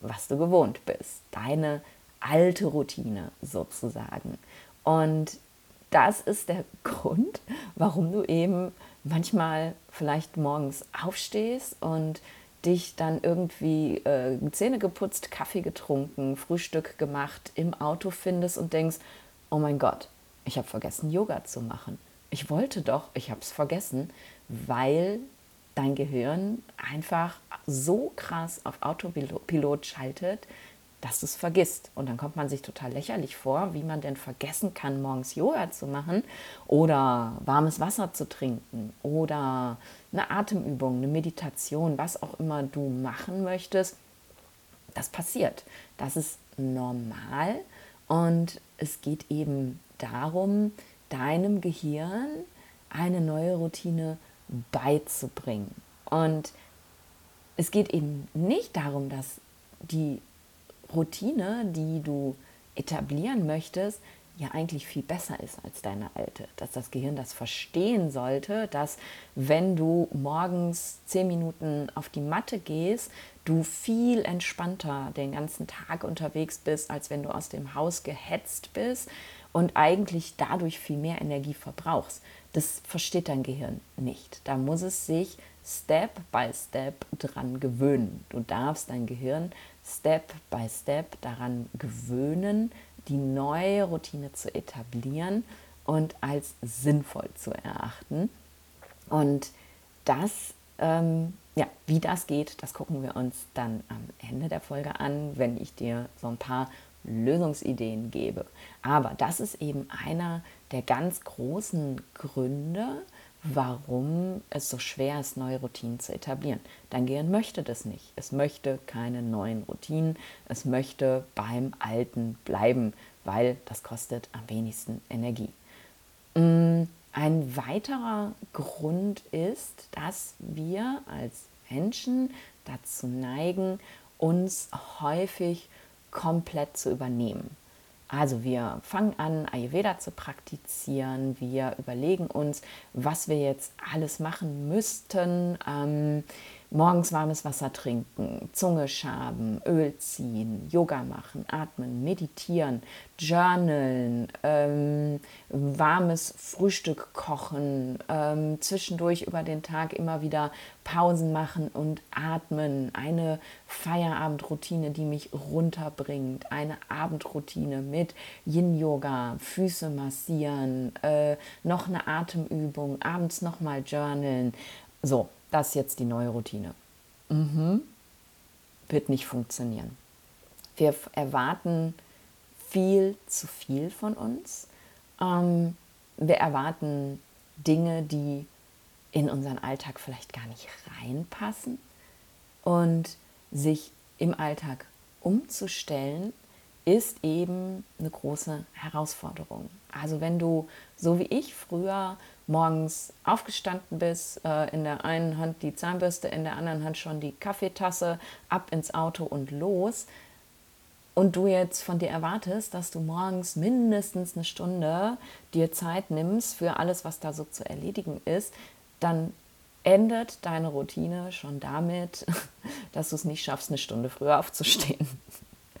was 0.00 0.26
du 0.26 0.38
gewohnt 0.38 0.84
bist, 0.86 1.22
deine 1.30 1.82
alte 2.18 2.66
Routine 2.66 3.30
sozusagen. 3.42 4.38
Und 4.82 5.38
das 5.90 6.20
ist 6.20 6.48
der 6.48 6.64
Grund, 6.84 7.40
warum 7.76 8.12
du 8.12 8.24
eben 8.24 8.72
manchmal 9.04 9.74
vielleicht 9.90 10.36
morgens 10.36 10.84
aufstehst 10.92 11.76
und 11.80 12.20
dich 12.64 12.96
dann 12.96 13.20
irgendwie 13.22 13.98
äh, 13.98 14.36
Zähne 14.50 14.78
geputzt, 14.78 15.30
Kaffee 15.30 15.60
getrunken, 15.60 16.36
Frühstück 16.36 16.98
gemacht, 16.98 17.52
im 17.54 17.72
Auto 17.74 18.10
findest 18.10 18.58
und 18.58 18.72
denkst, 18.72 18.96
oh 19.50 19.58
mein 19.58 19.78
Gott, 19.78 20.08
ich 20.44 20.58
habe 20.58 20.66
vergessen, 20.66 21.10
Yoga 21.10 21.44
zu 21.44 21.60
machen. 21.60 21.98
Ich 22.30 22.50
wollte 22.50 22.82
doch, 22.82 23.10
ich 23.14 23.30
habe 23.30 23.40
es 23.40 23.52
vergessen, 23.52 24.10
weil 24.48 25.20
dein 25.74 25.94
Gehirn 25.94 26.62
einfach 26.76 27.38
so 27.66 28.12
krass 28.16 28.60
auf 28.64 28.82
Autopilot 28.82 29.86
schaltet, 29.86 30.46
dass 31.00 31.22
es 31.22 31.36
vergisst. 31.36 31.90
Und 31.94 32.08
dann 32.08 32.16
kommt 32.16 32.36
man 32.36 32.48
sich 32.48 32.62
total 32.62 32.92
lächerlich 32.92 33.36
vor, 33.36 33.74
wie 33.74 33.82
man 33.82 34.00
denn 34.00 34.16
vergessen 34.16 34.74
kann, 34.74 35.00
morgens 35.00 35.34
Yoga 35.34 35.70
zu 35.70 35.86
machen 35.86 36.24
oder 36.66 37.36
warmes 37.44 37.80
Wasser 37.80 38.12
zu 38.12 38.28
trinken 38.28 38.92
oder 39.02 39.76
eine 40.12 40.30
Atemübung, 40.30 40.98
eine 40.98 41.08
Meditation, 41.08 41.98
was 41.98 42.22
auch 42.22 42.38
immer 42.40 42.62
du 42.62 42.88
machen 42.88 43.44
möchtest. 43.44 43.96
Das 44.94 45.08
passiert. 45.08 45.64
Das 45.96 46.16
ist 46.16 46.38
normal 46.56 47.56
und 48.08 48.60
es 48.78 49.00
geht 49.00 49.30
eben 49.30 49.78
darum, 49.98 50.72
deinem 51.10 51.60
Gehirn 51.60 52.28
eine 52.90 53.20
neue 53.20 53.56
Routine 53.56 54.18
beizubringen. 54.72 55.74
Und 56.06 56.52
es 57.56 57.70
geht 57.70 57.90
eben 57.90 58.28
nicht 58.34 58.76
darum, 58.76 59.08
dass 59.08 59.40
die 59.80 60.20
Routine, 60.94 61.64
die 61.66 62.02
du 62.02 62.36
etablieren 62.74 63.46
möchtest, 63.46 64.00
ja 64.38 64.48
eigentlich 64.52 64.86
viel 64.86 65.02
besser 65.02 65.40
ist 65.40 65.58
als 65.64 65.82
deine 65.82 66.10
alte. 66.14 66.46
Dass 66.56 66.70
das 66.70 66.90
Gehirn 66.90 67.16
das 67.16 67.32
verstehen 67.32 68.10
sollte, 68.10 68.68
dass 68.68 68.96
wenn 69.34 69.74
du 69.74 70.08
morgens 70.12 71.00
zehn 71.06 71.26
Minuten 71.26 71.88
auf 71.96 72.08
die 72.08 72.20
Matte 72.20 72.60
gehst, 72.60 73.10
du 73.44 73.64
viel 73.64 74.22
entspannter 74.22 75.12
den 75.16 75.32
ganzen 75.32 75.66
Tag 75.66 76.04
unterwegs 76.04 76.58
bist, 76.58 76.90
als 76.90 77.10
wenn 77.10 77.24
du 77.24 77.30
aus 77.30 77.48
dem 77.48 77.74
Haus 77.74 78.04
gehetzt 78.04 78.72
bist 78.74 79.08
und 79.52 79.72
eigentlich 79.74 80.34
dadurch 80.36 80.78
viel 80.78 80.98
mehr 80.98 81.20
Energie 81.20 81.54
verbrauchst. 81.54 82.22
Das 82.52 82.80
versteht 82.86 83.28
dein 83.28 83.42
Gehirn 83.42 83.80
nicht. 83.96 84.40
Da 84.44 84.56
muss 84.56 84.82
es 84.82 85.06
sich 85.06 85.36
Step 85.64 86.12
by 86.32 86.50
Step 86.54 87.04
dran 87.18 87.60
gewöhnen. 87.60 88.24
Du 88.30 88.40
darfst 88.40 88.88
dein 88.88 89.06
Gehirn 89.06 89.52
Step 89.88 90.32
by 90.50 90.68
Step 90.68 91.20
daran 91.20 91.68
gewöhnen, 91.78 92.70
die 93.08 93.16
neue 93.16 93.84
Routine 93.84 94.32
zu 94.32 94.54
etablieren 94.54 95.44
und 95.84 96.14
als 96.20 96.54
sinnvoll 96.62 97.28
zu 97.34 97.52
erachten. 97.52 98.28
Und 99.08 99.50
das, 100.04 100.54
ähm, 100.78 101.34
ja, 101.54 101.66
wie 101.86 102.00
das 102.00 102.26
geht, 102.26 102.62
das 102.62 102.74
gucken 102.74 103.02
wir 103.02 103.16
uns 103.16 103.46
dann 103.54 103.82
am 103.88 104.04
Ende 104.28 104.48
der 104.48 104.60
Folge 104.60 105.00
an, 105.00 105.32
wenn 105.36 105.60
ich 105.60 105.74
dir 105.74 106.08
so 106.20 106.28
ein 106.28 106.36
paar 106.36 106.70
Lösungsideen 107.04 108.10
gebe. 108.10 108.44
Aber 108.82 109.14
das 109.16 109.40
ist 109.40 109.56
eben 109.62 109.88
einer 110.04 110.42
der 110.72 110.82
ganz 110.82 111.22
großen 111.22 112.02
Gründe, 112.14 113.02
warum 113.42 114.42
es 114.50 114.68
so 114.68 114.78
schwer 114.78 115.20
ist, 115.20 115.36
neue 115.36 115.60
Routinen 115.60 116.00
zu 116.00 116.12
etablieren. 116.12 116.60
Dein 116.90 117.06
Gehirn 117.06 117.30
möchte 117.30 117.62
das 117.62 117.84
nicht. 117.84 118.12
Es 118.16 118.32
möchte 118.32 118.78
keine 118.86 119.22
neuen 119.22 119.62
Routinen. 119.62 120.16
Es 120.46 120.64
möchte 120.64 121.24
beim 121.34 121.72
Alten 121.78 122.38
bleiben, 122.44 122.92
weil 123.24 123.56
das 123.66 123.82
kostet 123.82 124.28
am 124.32 124.48
wenigsten 124.48 125.00
Energie. 125.08 125.52
Mm, 126.34 126.84
ein 127.12 127.56
weiterer 127.56 128.32
Grund 128.52 129.22
ist, 129.32 129.88
dass 129.92 130.34
wir 130.38 131.02
als 131.06 131.46
Menschen 131.70 132.30
dazu 132.64 133.06
neigen, 133.06 133.80
uns 134.18 134.68
häufig 135.00 135.68
komplett 136.10 136.76
zu 136.76 136.90
übernehmen. 136.90 137.56
Also 138.08 138.42
wir 138.42 138.80
fangen 138.82 139.14
an, 139.18 139.46
Ayurveda 139.52 139.98
zu 139.98 140.10
praktizieren, 140.10 141.38
wir 141.40 141.76
überlegen 141.78 142.26
uns, 142.26 142.62
was 142.94 143.28
wir 143.28 143.38
jetzt 143.38 143.72
alles 143.92 144.18
machen 144.18 144.68
müssten. 144.68 145.58
Ähm, 145.68 146.24
morgens 146.70 147.12
warmes 147.12 147.44
Wasser 147.44 147.72
trinken, 147.72 148.50
Zunge 148.52 148.88
schaben, 148.88 149.60
Öl 149.66 149.96
ziehen, 149.98 150.68
Yoga 150.70 151.02
machen, 151.02 151.46
atmen, 151.48 152.04
meditieren, 152.04 152.82
journalen, 153.18 154.28
ähm, 154.42 155.20
warmes 155.48 156.34
Frühstück 156.36 157.14
kochen, 157.14 157.98
ähm, 158.08 158.60
zwischendurch 158.60 159.22
über 159.22 159.42
den 159.42 159.62
Tag 159.62 159.94
immer 159.94 160.20
wieder 160.20 160.52
Pausen 160.84 161.32
machen 161.32 161.68
und 161.68 162.02
atmen, 162.10 162.90
eine 162.94 163.40
Feierabendroutine, 163.66 164.90
die 164.90 165.04
mich 165.04 165.30
runterbringt, 165.32 166.52
eine 166.52 166.76
Abendroutine 166.88 167.80
mit 167.80 168.14
Yin-Yoga, 168.44 169.36
Füße 169.38 169.88
massieren, 169.88 170.92
äh, 171.02 171.36
noch 171.62 171.88
eine 171.88 172.06
Atemübung, 172.06 173.00
abends 173.00 173.40
nochmal 173.40 173.82
journalen. 173.86 174.52
So, 175.02 175.28
das 175.50 175.68
ist 175.68 175.74
jetzt 175.74 175.98
die 175.98 176.04
neue 176.04 176.28
Routine. 176.28 176.74
Mhm. 177.28 177.82
Wird 178.88 179.08
nicht 179.08 179.26
funktionieren. 179.26 179.96
Wir 180.76 180.94
erwarten 181.12 181.94
viel 182.68 183.16
zu 183.26 183.46
viel 183.46 183.90
von 183.90 184.14
uns. 184.14 184.66
Ähm, 185.20 185.76
wir 186.16 186.36
erwarten 186.36 187.22
Dinge, 187.56 188.02
die 188.02 188.46
in 189.12 189.30
unseren 189.30 189.58
Alltag 189.58 190.00
vielleicht 190.00 190.32
gar 190.32 190.46
nicht 190.46 190.68
reinpassen. 191.00 191.78
Und 192.62 193.16
sich 193.50 193.92
im 194.18 194.34
Alltag 194.34 194.86
umzustellen, 195.20 196.32
ist 196.88 197.22
eben 197.22 197.84
eine 197.98 198.08
große 198.08 198.64
Herausforderung. 198.72 199.68
Also 199.92 200.22
wenn 200.22 200.38
du, 200.38 200.68
so 200.96 201.18
wie 201.18 201.26
ich 201.26 201.54
früher, 201.54 202.16
morgens 202.46 203.12
aufgestanden 203.24 203.98
bist, 203.98 204.42
äh, 204.42 204.70
in 204.70 204.84
der 204.84 205.04
einen 205.04 205.36
Hand 205.36 205.62
die 205.62 205.76
Zahnbürste, 205.76 206.28
in 206.28 206.44
der 206.44 206.56
anderen 206.56 206.84
Hand 206.84 206.96
schon 206.96 207.20
die 207.20 207.32
Kaffeetasse, 207.32 208.18
ab 208.48 208.68
ins 208.70 208.94
Auto 208.94 209.24
und 209.24 209.50
los, 209.50 210.06
und 211.14 211.36
du 211.36 211.46
jetzt 211.46 211.82
von 211.82 211.98
dir 211.98 212.08
erwartest, 212.08 212.72
dass 212.72 212.90
du 212.90 213.00
morgens 213.00 213.56
mindestens 213.56 214.34
eine 214.34 214.44
Stunde 214.44 215.18
dir 215.52 215.72
Zeit 215.72 216.10
nimmst 216.10 216.54
für 216.54 216.78
alles, 216.78 217.04
was 217.04 217.20
da 217.20 217.34
so 217.34 217.44
zu 217.44 217.68
erledigen 217.68 218.22
ist, 218.24 218.54
dann 219.00 219.34
endet 219.82 220.38
deine 220.46 220.68
Routine 220.68 221.32
schon 221.32 221.60
damit, 221.60 222.24
dass 222.92 223.10
du 223.10 223.16
es 223.16 223.24
nicht 223.24 223.44
schaffst, 223.44 223.68
eine 223.68 223.78
Stunde 223.78 224.08
früher 224.08 224.38
aufzustehen 224.38 225.06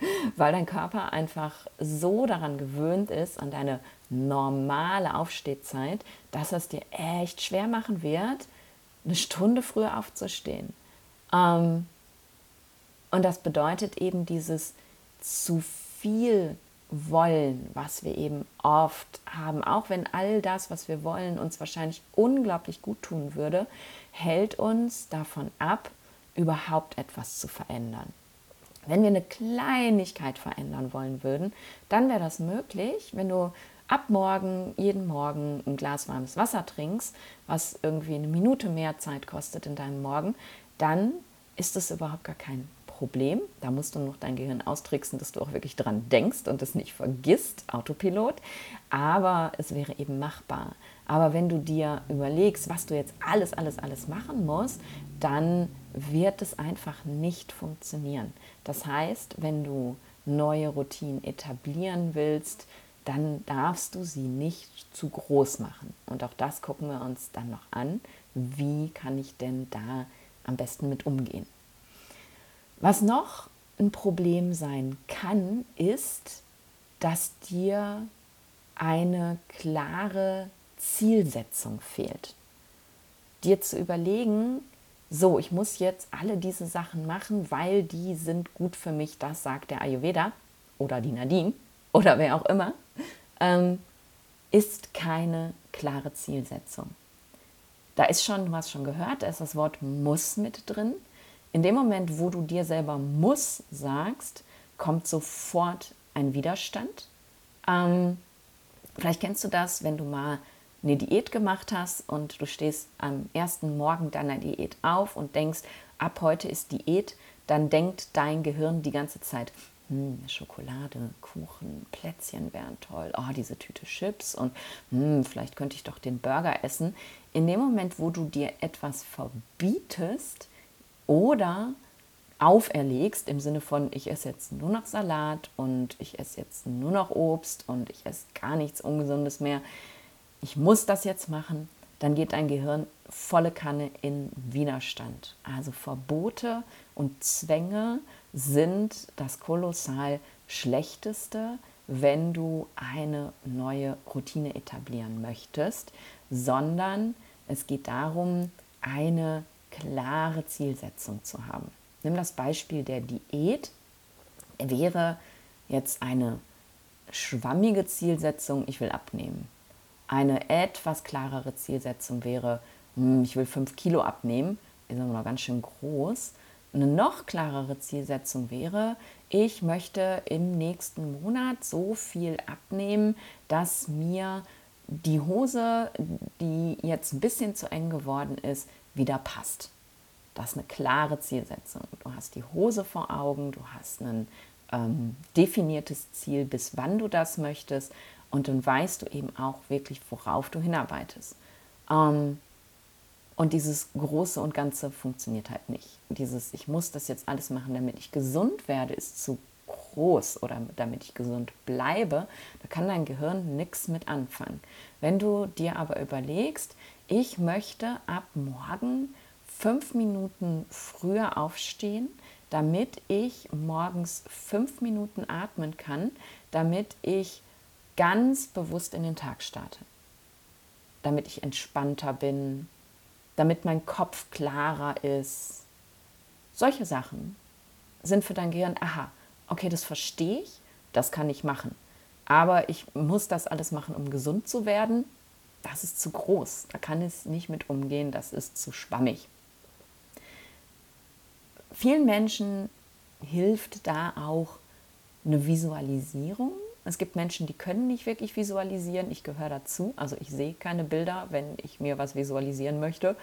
weil 0.36 0.52
dein 0.52 0.66
Körper 0.66 1.12
einfach 1.12 1.54
so 1.78 2.26
daran 2.26 2.58
gewöhnt 2.58 3.10
ist, 3.10 3.40
an 3.40 3.50
deine 3.50 3.80
normale 4.10 5.14
Aufstehzeit, 5.14 6.04
dass 6.30 6.52
es 6.52 6.68
dir 6.68 6.82
echt 6.90 7.42
schwer 7.42 7.66
machen 7.66 8.02
wird, 8.02 8.46
eine 9.04 9.14
Stunde 9.14 9.62
früher 9.62 9.98
aufzustehen. 9.98 10.72
Ähm, 11.32 11.86
und 13.10 13.24
das 13.24 13.38
bedeutet 13.38 13.98
eben 13.98 14.26
dieses 14.26 14.74
zu 15.20 15.62
viel 16.00 16.56
wollen, 16.90 17.70
was 17.74 18.02
wir 18.02 18.16
eben 18.16 18.46
oft 18.62 19.20
haben, 19.26 19.62
auch 19.62 19.90
wenn 19.90 20.06
all 20.12 20.40
das, 20.40 20.70
was 20.70 20.88
wir 20.88 21.04
wollen, 21.04 21.38
uns 21.38 21.60
wahrscheinlich 21.60 22.00
unglaublich 22.12 22.80
gut 22.80 23.02
tun 23.02 23.34
würde, 23.34 23.66
hält 24.10 24.54
uns 24.58 25.08
davon 25.08 25.50
ab, 25.58 25.90
überhaupt 26.34 26.96
etwas 26.96 27.38
zu 27.38 27.48
verändern. 27.48 28.12
Wenn 28.88 29.02
wir 29.02 29.08
eine 29.08 29.22
Kleinigkeit 29.22 30.38
verändern 30.38 30.92
wollen 30.92 31.22
würden, 31.22 31.52
dann 31.88 32.08
wäre 32.08 32.20
das 32.20 32.38
möglich, 32.38 33.10
wenn 33.12 33.28
du 33.28 33.52
ab 33.86 34.08
morgen, 34.08 34.74
jeden 34.76 35.06
Morgen 35.06 35.62
ein 35.66 35.76
Glas 35.76 36.08
warmes 36.08 36.36
Wasser 36.36 36.64
trinkst, 36.64 37.14
was 37.46 37.78
irgendwie 37.82 38.14
eine 38.14 38.28
Minute 38.28 38.68
mehr 38.68 38.98
Zeit 38.98 39.26
kostet 39.26 39.66
in 39.66 39.76
deinem 39.76 40.02
Morgen, 40.02 40.34
dann 40.78 41.12
ist 41.56 41.76
es 41.76 41.90
überhaupt 41.90 42.24
gar 42.24 42.34
kein 42.34 42.68
Problem. 42.86 43.40
Da 43.60 43.70
musst 43.70 43.94
du 43.94 44.00
noch 44.00 44.16
dein 44.16 44.36
Gehirn 44.36 44.60
austricksen, 44.62 45.18
dass 45.18 45.32
du 45.32 45.40
auch 45.40 45.52
wirklich 45.52 45.76
dran 45.76 46.08
denkst 46.08 46.48
und 46.48 46.62
es 46.62 46.74
nicht 46.74 46.92
vergisst, 46.92 47.64
Autopilot. 47.72 48.34
Aber 48.90 49.52
es 49.56 49.74
wäre 49.74 49.94
eben 49.98 50.18
machbar. 50.18 50.74
Aber 51.06 51.32
wenn 51.32 51.48
du 51.48 51.58
dir 51.58 52.02
überlegst, 52.08 52.68
was 52.68 52.86
du 52.86 52.94
jetzt 52.94 53.14
alles, 53.24 53.52
alles, 53.52 53.78
alles 53.78 54.08
machen 54.08 54.44
musst, 54.46 54.80
dann 55.20 55.68
wird 55.92 56.42
es 56.42 56.58
einfach 56.58 57.04
nicht 57.04 57.52
funktionieren. 57.52 58.32
Das 58.68 58.84
heißt, 58.84 59.36
wenn 59.38 59.64
du 59.64 59.96
neue 60.26 60.68
Routinen 60.68 61.24
etablieren 61.24 62.14
willst, 62.14 62.66
dann 63.06 63.42
darfst 63.46 63.94
du 63.94 64.04
sie 64.04 64.28
nicht 64.28 64.94
zu 64.94 65.08
groß 65.08 65.60
machen. 65.60 65.94
Und 66.04 66.22
auch 66.22 66.34
das 66.36 66.60
gucken 66.60 66.90
wir 66.90 67.00
uns 67.00 67.30
dann 67.32 67.48
noch 67.48 67.62
an. 67.70 68.02
Wie 68.34 68.90
kann 68.90 69.16
ich 69.16 69.34
denn 69.38 69.68
da 69.70 70.04
am 70.44 70.56
besten 70.56 70.90
mit 70.90 71.06
umgehen? 71.06 71.46
Was 72.76 73.00
noch 73.00 73.48
ein 73.78 73.90
Problem 73.90 74.52
sein 74.52 74.98
kann, 75.06 75.64
ist, 75.76 76.42
dass 77.00 77.38
dir 77.48 78.06
eine 78.74 79.38
klare 79.48 80.50
Zielsetzung 80.76 81.80
fehlt. 81.80 82.34
Dir 83.44 83.62
zu 83.62 83.78
überlegen, 83.78 84.60
so, 85.10 85.38
ich 85.38 85.52
muss 85.52 85.78
jetzt 85.78 86.08
alle 86.10 86.36
diese 86.36 86.66
Sachen 86.66 87.06
machen, 87.06 87.50
weil 87.50 87.82
die 87.82 88.14
sind 88.14 88.52
gut 88.54 88.76
für 88.76 88.92
mich, 88.92 89.18
das 89.18 89.42
sagt 89.42 89.70
der 89.70 89.80
Ayurveda 89.82 90.32
oder 90.76 91.00
die 91.00 91.12
Nadine 91.12 91.52
oder 91.92 92.18
wer 92.18 92.34
auch 92.34 92.44
immer, 92.46 92.74
ähm, 93.40 93.78
ist 94.50 94.94
keine 94.94 95.52
klare 95.72 96.12
Zielsetzung. 96.12 96.90
Da 97.96 98.04
ist 98.04 98.24
schon, 98.24 98.46
du 98.46 98.52
hast 98.54 98.70
schon 98.70 98.84
gehört, 98.84 99.22
da 99.22 99.26
ist 99.26 99.40
das 99.40 99.56
Wort 99.56 99.82
muss 99.82 100.36
mit 100.36 100.62
drin. 100.66 100.94
In 101.52 101.62
dem 101.62 101.74
Moment, 101.74 102.18
wo 102.18 102.30
du 102.30 102.42
dir 102.42 102.64
selber 102.64 102.98
muss 102.98 103.62
sagst, 103.70 104.44
kommt 104.76 105.08
sofort 105.08 105.94
ein 106.14 106.34
Widerstand. 106.34 107.08
Ähm, 107.66 108.18
vielleicht 108.96 109.20
kennst 109.20 109.42
du 109.42 109.48
das, 109.48 109.82
wenn 109.82 109.96
du 109.96 110.04
mal 110.04 110.38
eine 110.82 110.96
Diät 110.96 111.32
gemacht 111.32 111.72
hast 111.72 112.08
und 112.08 112.40
du 112.40 112.46
stehst 112.46 112.88
am 112.98 113.28
ersten 113.32 113.76
Morgen 113.76 114.10
deiner 114.10 114.38
Diät 114.38 114.76
auf 114.82 115.16
und 115.16 115.34
denkst, 115.34 115.60
ab 115.98 116.20
heute 116.20 116.48
ist 116.48 116.72
Diät, 116.72 117.16
dann 117.46 117.70
denkt 117.70 118.08
dein 118.12 118.42
Gehirn 118.42 118.82
die 118.82 118.90
ganze 118.90 119.20
Zeit, 119.20 119.52
hm, 119.88 120.22
Schokolade, 120.28 121.10
Kuchen, 121.20 121.86
Plätzchen 121.90 122.52
wären 122.52 122.78
toll, 122.80 123.12
oh, 123.16 123.32
diese 123.34 123.58
Tüte 123.58 123.86
Chips 123.86 124.34
und 124.34 124.52
hm, 124.90 125.24
vielleicht 125.24 125.56
könnte 125.56 125.76
ich 125.76 125.82
doch 125.82 125.98
den 125.98 126.18
Burger 126.18 126.62
essen. 126.62 126.94
In 127.32 127.46
dem 127.46 127.60
Moment, 127.60 127.98
wo 127.98 128.10
du 128.10 128.24
dir 128.24 128.52
etwas 128.60 129.02
verbietest 129.02 130.48
oder 131.06 131.72
auferlegst, 132.38 133.28
im 133.28 133.40
Sinne 133.40 133.60
von, 133.60 133.88
ich 133.92 134.10
esse 134.10 134.28
jetzt 134.28 134.52
nur 134.52 134.70
noch 134.70 134.86
Salat 134.86 135.50
und 135.56 135.96
ich 135.98 136.18
esse 136.18 136.40
jetzt 136.40 136.66
nur 136.66 136.92
noch 136.92 137.10
Obst 137.10 137.64
und 137.66 137.90
ich 137.90 138.06
esse 138.06 138.26
gar 138.40 138.56
nichts 138.56 138.80
Ungesundes 138.80 139.40
mehr, 139.40 139.60
ich 140.40 140.56
muss 140.56 140.86
das 140.86 141.04
jetzt 141.04 141.28
machen, 141.28 141.68
dann 141.98 142.14
geht 142.14 142.32
dein 142.32 142.48
Gehirn 142.48 142.86
volle 143.08 143.50
Kanne 143.50 143.90
in 144.02 144.30
Widerstand. 144.36 145.36
Also 145.42 145.72
Verbote 145.72 146.62
und 146.94 147.22
Zwänge 147.24 148.00
sind 148.32 149.08
das 149.16 149.40
kolossal 149.40 150.20
schlechteste, 150.46 151.58
wenn 151.86 152.32
du 152.32 152.66
eine 152.76 153.32
neue 153.44 153.96
Routine 154.14 154.54
etablieren 154.54 155.22
möchtest, 155.22 155.92
sondern 156.30 157.14
es 157.48 157.66
geht 157.66 157.88
darum, 157.88 158.50
eine 158.80 159.44
klare 159.70 160.46
Zielsetzung 160.46 161.24
zu 161.24 161.46
haben. 161.46 161.70
Nimm 162.02 162.14
das 162.14 162.32
Beispiel 162.32 162.84
der 162.84 163.00
Diät. 163.00 163.70
Wäre 164.58 165.18
jetzt 165.68 166.02
eine 166.02 166.38
schwammige 167.10 167.86
Zielsetzung, 167.86 168.64
ich 168.66 168.80
will 168.80 168.90
abnehmen 168.90 169.48
eine 170.08 170.48
etwas 170.50 171.04
klarere 171.04 171.54
Zielsetzung 171.54 172.24
wäre, 172.24 172.60
hm, 172.96 173.22
ich 173.22 173.36
will 173.36 173.46
fünf 173.46 173.76
Kilo 173.76 174.00
abnehmen, 174.00 174.58
ist 174.88 174.98
aber 174.98 175.12
noch 175.12 175.24
ganz 175.24 175.42
schön 175.42 175.62
groß. 175.62 176.32
Eine 176.72 176.86
noch 176.86 177.26
klarere 177.26 177.78
Zielsetzung 177.78 178.50
wäre, 178.50 178.96
ich 179.30 179.62
möchte 179.62 180.22
im 180.26 180.52
nächsten 180.52 181.22
Monat 181.22 181.62
so 181.62 181.94
viel 181.94 182.36
abnehmen, 182.46 183.14
dass 183.48 183.88
mir 183.88 184.42
die 184.86 185.20
Hose, 185.20 185.90
die 186.40 186.78
jetzt 186.82 187.12
ein 187.12 187.20
bisschen 187.20 187.54
zu 187.54 187.70
eng 187.70 187.90
geworden 187.90 188.38
ist, 188.38 188.68
wieder 188.94 189.18
passt. 189.18 189.70
Das 190.34 190.52
ist 190.52 190.56
eine 190.56 190.66
klare 190.66 191.20
Zielsetzung. 191.20 191.82
Du 192.02 192.14
hast 192.14 192.34
die 192.34 192.44
Hose 192.54 192.84
vor 192.84 193.10
Augen, 193.10 193.52
du 193.52 193.60
hast 193.74 194.00
ein 194.00 194.28
ähm, 194.72 195.16
definiertes 195.36 196.12
Ziel, 196.12 196.44
bis 196.44 196.76
wann 196.76 196.98
du 196.98 197.08
das 197.08 197.38
möchtest 197.38 197.92
Und 198.30 198.48
dann 198.48 198.64
weißt 198.64 199.02
du 199.02 199.06
eben 199.06 199.34
auch 199.36 199.58
wirklich, 199.68 200.00
worauf 200.10 200.50
du 200.50 200.60
hinarbeitest. 200.60 201.34
Ähm, 201.90 202.38
und 203.36 203.52
dieses 203.52 203.88
Große 203.96 204.40
und 204.40 204.52
Ganze 204.52 204.90
funktioniert 204.90 205.50
halt 205.50 205.68
nicht. 205.68 205.98
Dieses, 206.08 206.52
ich 206.52 206.66
muss 206.66 206.90
das 206.90 207.08
jetzt 207.08 207.28
alles 207.28 207.50
machen, 207.50 207.72
damit 207.72 207.98
ich 207.98 208.10
gesund 208.10 208.66
werde, 208.66 208.94
ist 208.94 209.22
zu 209.22 209.38
groß 209.66 210.42
oder 210.42 210.60
damit 210.76 211.04
ich 211.04 211.14
gesund 211.14 211.52
bleibe. 211.64 212.26
Da 212.62 212.68
kann 212.68 212.88
dein 212.88 213.04
Gehirn 213.04 213.56
nichts 213.56 213.88
mit 213.88 214.08
anfangen. 214.08 214.60
Wenn 215.00 215.18
du 215.18 215.46
dir 215.46 215.76
aber 215.76 216.00
überlegst, 216.00 216.74
ich 217.06 217.38
möchte 217.38 217.98
ab 218.06 218.24
morgen 218.34 219.14
fünf 219.46 219.94
Minuten 219.94 220.66
früher 220.68 221.38
aufstehen, 221.38 222.08
damit 222.50 223.00
ich 223.08 223.48
morgens 223.52 224.24
fünf 224.28 224.80
Minuten 224.80 225.28
atmen 225.28 225.76
kann, 225.76 226.10
damit 226.50 226.96
ich 227.02 227.42
ganz 227.98 228.46
bewusst 228.46 228.94
in 228.94 229.02
den 229.02 229.16
Tag 229.16 229.42
starte, 229.42 229.80
damit 231.02 231.26
ich 231.26 231.42
entspannter 231.42 232.12
bin, 232.12 232.68
damit 233.34 233.64
mein 233.64 233.84
Kopf 233.84 234.30
klarer 234.30 235.02
ist. 235.02 235.64
Solche 236.54 236.86
Sachen 236.86 237.36
sind 238.04 238.24
für 238.24 238.34
dein 238.34 238.52
Gehirn, 238.52 238.76
aha, 238.80 239.10
okay, 239.48 239.68
das 239.68 239.82
verstehe 239.82 240.40
ich, 240.40 240.60
das 240.92 241.10
kann 241.10 241.28
ich 241.28 241.42
machen. 241.42 241.74
Aber 242.24 242.68
ich 242.68 242.86
muss 242.94 243.26
das 243.26 243.48
alles 243.48 243.72
machen, 243.72 243.96
um 243.96 244.10
gesund 244.10 244.48
zu 244.48 244.64
werden. 244.64 245.04
Das 245.62 245.82
ist 245.82 246.00
zu 246.00 246.10
groß. 246.10 246.66
Da 246.70 246.78
kann 246.78 247.02
es 247.02 247.24
nicht 247.24 247.48
mit 247.48 247.68
umgehen. 247.68 248.12
Das 248.12 248.32
ist 248.32 248.58
zu 248.58 248.70
schwammig. 248.70 249.26
Vielen 251.72 252.04
Menschen 252.04 252.68
hilft 253.22 253.86
da 253.86 254.12
auch 254.16 254.58
eine 255.24 255.46
Visualisierung. 255.46 256.52
Es 256.88 256.96
gibt 256.96 257.16
Menschen, 257.16 257.46
die 257.46 257.52
können 257.52 257.86
nicht 257.86 258.06
wirklich 258.06 258.34
visualisieren. 258.34 259.10
Ich 259.10 259.22
gehöre 259.22 259.50
dazu. 259.50 259.92
Also 259.96 260.16
ich 260.20 260.30
sehe 260.30 260.54
keine 260.54 260.84
Bilder, 260.84 261.26
wenn 261.28 261.44
ich 261.62 261.80
mir 261.80 261.98
was 261.98 262.14
visualisieren 262.14 262.80
möchte. 262.80 263.14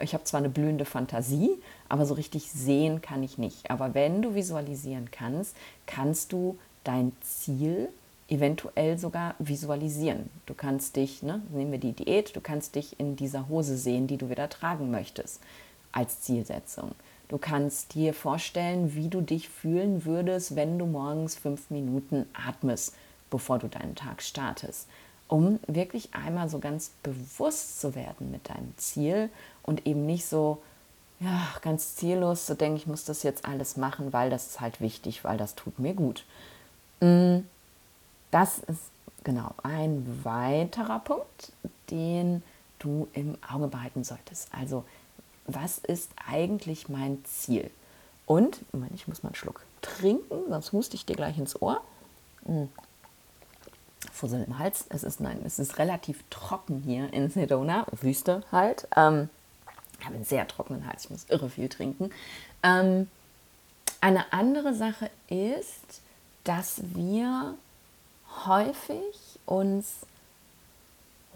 Ich 0.00 0.12
habe 0.12 0.24
zwar 0.24 0.38
eine 0.38 0.48
blühende 0.48 0.84
Fantasie, 0.84 1.50
aber 1.88 2.04
so 2.04 2.14
richtig 2.14 2.50
sehen 2.50 3.00
kann 3.00 3.22
ich 3.22 3.38
nicht. 3.38 3.70
Aber 3.70 3.94
wenn 3.94 4.22
du 4.22 4.34
visualisieren 4.34 5.12
kannst, 5.12 5.56
kannst 5.86 6.32
du 6.32 6.58
dein 6.82 7.12
Ziel 7.20 7.90
eventuell 8.26 8.98
sogar 8.98 9.36
visualisieren. 9.38 10.28
Du 10.46 10.54
kannst 10.54 10.96
dich, 10.96 11.22
ne, 11.22 11.42
nehmen 11.52 11.70
wir 11.70 11.78
die 11.78 11.92
Diät, 11.92 12.34
du 12.34 12.40
kannst 12.40 12.74
dich 12.74 12.98
in 12.98 13.14
dieser 13.14 13.48
Hose 13.48 13.76
sehen, 13.76 14.08
die 14.08 14.16
du 14.16 14.30
wieder 14.30 14.48
tragen 14.48 14.90
möchtest, 14.90 15.40
als 15.92 16.22
Zielsetzung. 16.22 16.90
Du 17.28 17.38
kannst 17.38 17.94
dir 17.94 18.14
vorstellen, 18.14 18.96
wie 18.96 19.08
du 19.08 19.20
dich 19.20 19.48
fühlen 19.48 20.04
würdest, 20.04 20.56
wenn 20.56 20.76
du 20.76 20.86
morgens 20.86 21.36
fünf 21.36 21.70
Minuten 21.70 22.26
atmest 22.34 22.96
bevor 23.32 23.58
du 23.58 23.66
deinen 23.66 23.94
Tag 23.96 24.22
startest, 24.22 24.86
um 25.26 25.58
wirklich 25.66 26.14
einmal 26.14 26.48
so 26.50 26.58
ganz 26.58 26.90
bewusst 27.02 27.80
zu 27.80 27.94
werden 27.94 28.30
mit 28.30 28.48
deinem 28.50 28.74
Ziel 28.76 29.30
und 29.62 29.86
eben 29.86 30.04
nicht 30.06 30.26
so 30.26 30.62
ja, 31.18 31.48
ganz 31.62 31.96
ziellos 31.96 32.46
zu 32.46 32.54
denken, 32.54 32.76
ich 32.76 32.86
muss 32.86 33.04
das 33.04 33.22
jetzt 33.22 33.46
alles 33.46 33.76
machen, 33.76 34.12
weil 34.12 34.28
das 34.28 34.48
ist 34.48 34.60
halt 34.60 34.80
wichtig, 34.80 35.24
weil 35.24 35.38
das 35.38 35.54
tut 35.54 35.78
mir 35.78 35.94
gut. 35.94 36.24
Mm, 37.00 37.38
das 38.30 38.58
ist 38.58 38.90
genau 39.24 39.54
ein 39.62 40.20
weiterer 40.24 40.98
Punkt, 40.98 41.52
den 41.90 42.42
du 42.80 43.08
im 43.14 43.38
Auge 43.50 43.68
behalten 43.68 44.04
solltest. 44.04 44.48
Also, 44.52 44.84
was 45.46 45.78
ist 45.78 46.10
eigentlich 46.28 46.88
mein 46.88 47.24
Ziel? 47.24 47.70
Und, 48.26 48.60
ich 48.94 49.08
muss 49.08 49.22
mal 49.22 49.28
einen 49.28 49.36
Schluck 49.36 49.64
trinken, 49.80 50.50
sonst 50.50 50.72
huste 50.72 50.96
ich 50.96 51.06
dir 51.06 51.16
gleich 51.16 51.38
ins 51.38 51.60
Ohr. 51.62 51.80
Fussel 54.12 54.44
im 54.46 54.58
Hals. 54.58 54.86
Es 54.88 55.04
ist, 55.04 55.20
nein, 55.20 55.40
es 55.44 55.58
ist 55.58 55.78
relativ 55.78 56.22
trocken 56.30 56.82
hier 56.84 57.12
in 57.12 57.30
Sedona, 57.30 57.86
Wüste 58.00 58.42
halt. 58.50 58.88
Ähm, 58.96 59.28
ich 59.98 60.06
habe 60.06 60.16
einen 60.16 60.24
sehr 60.24 60.48
trockenen 60.48 60.86
Hals, 60.86 61.04
ich 61.04 61.10
muss 61.10 61.26
irre 61.28 61.48
viel 61.48 61.68
trinken. 61.68 62.10
Ähm, 62.62 63.08
eine 64.00 64.32
andere 64.32 64.74
Sache 64.74 65.10
ist, 65.28 66.00
dass 66.44 66.80
wir 66.94 67.54
häufig 68.46 69.38
uns 69.46 69.98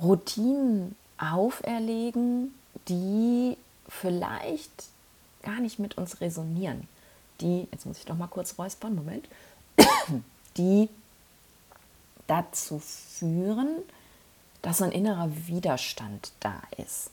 Routinen 0.02 0.96
auferlegen, 1.18 2.52
die 2.88 3.56
vielleicht 3.88 4.86
gar 5.42 5.60
nicht 5.60 5.78
mit 5.78 5.96
uns 5.96 6.20
resonieren. 6.20 6.88
Die, 7.40 7.68
jetzt 7.70 7.86
muss 7.86 7.98
ich 7.98 8.04
doch 8.04 8.16
mal 8.16 8.26
kurz 8.26 8.58
räuspern, 8.58 8.94
Moment, 8.94 9.28
die 10.56 10.88
dazu 12.26 12.78
führen, 12.78 13.78
dass 14.62 14.78
so 14.78 14.84
ein 14.84 14.92
innerer 14.92 15.28
Widerstand 15.46 16.32
da 16.40 16.60
ist. 16.76 17.10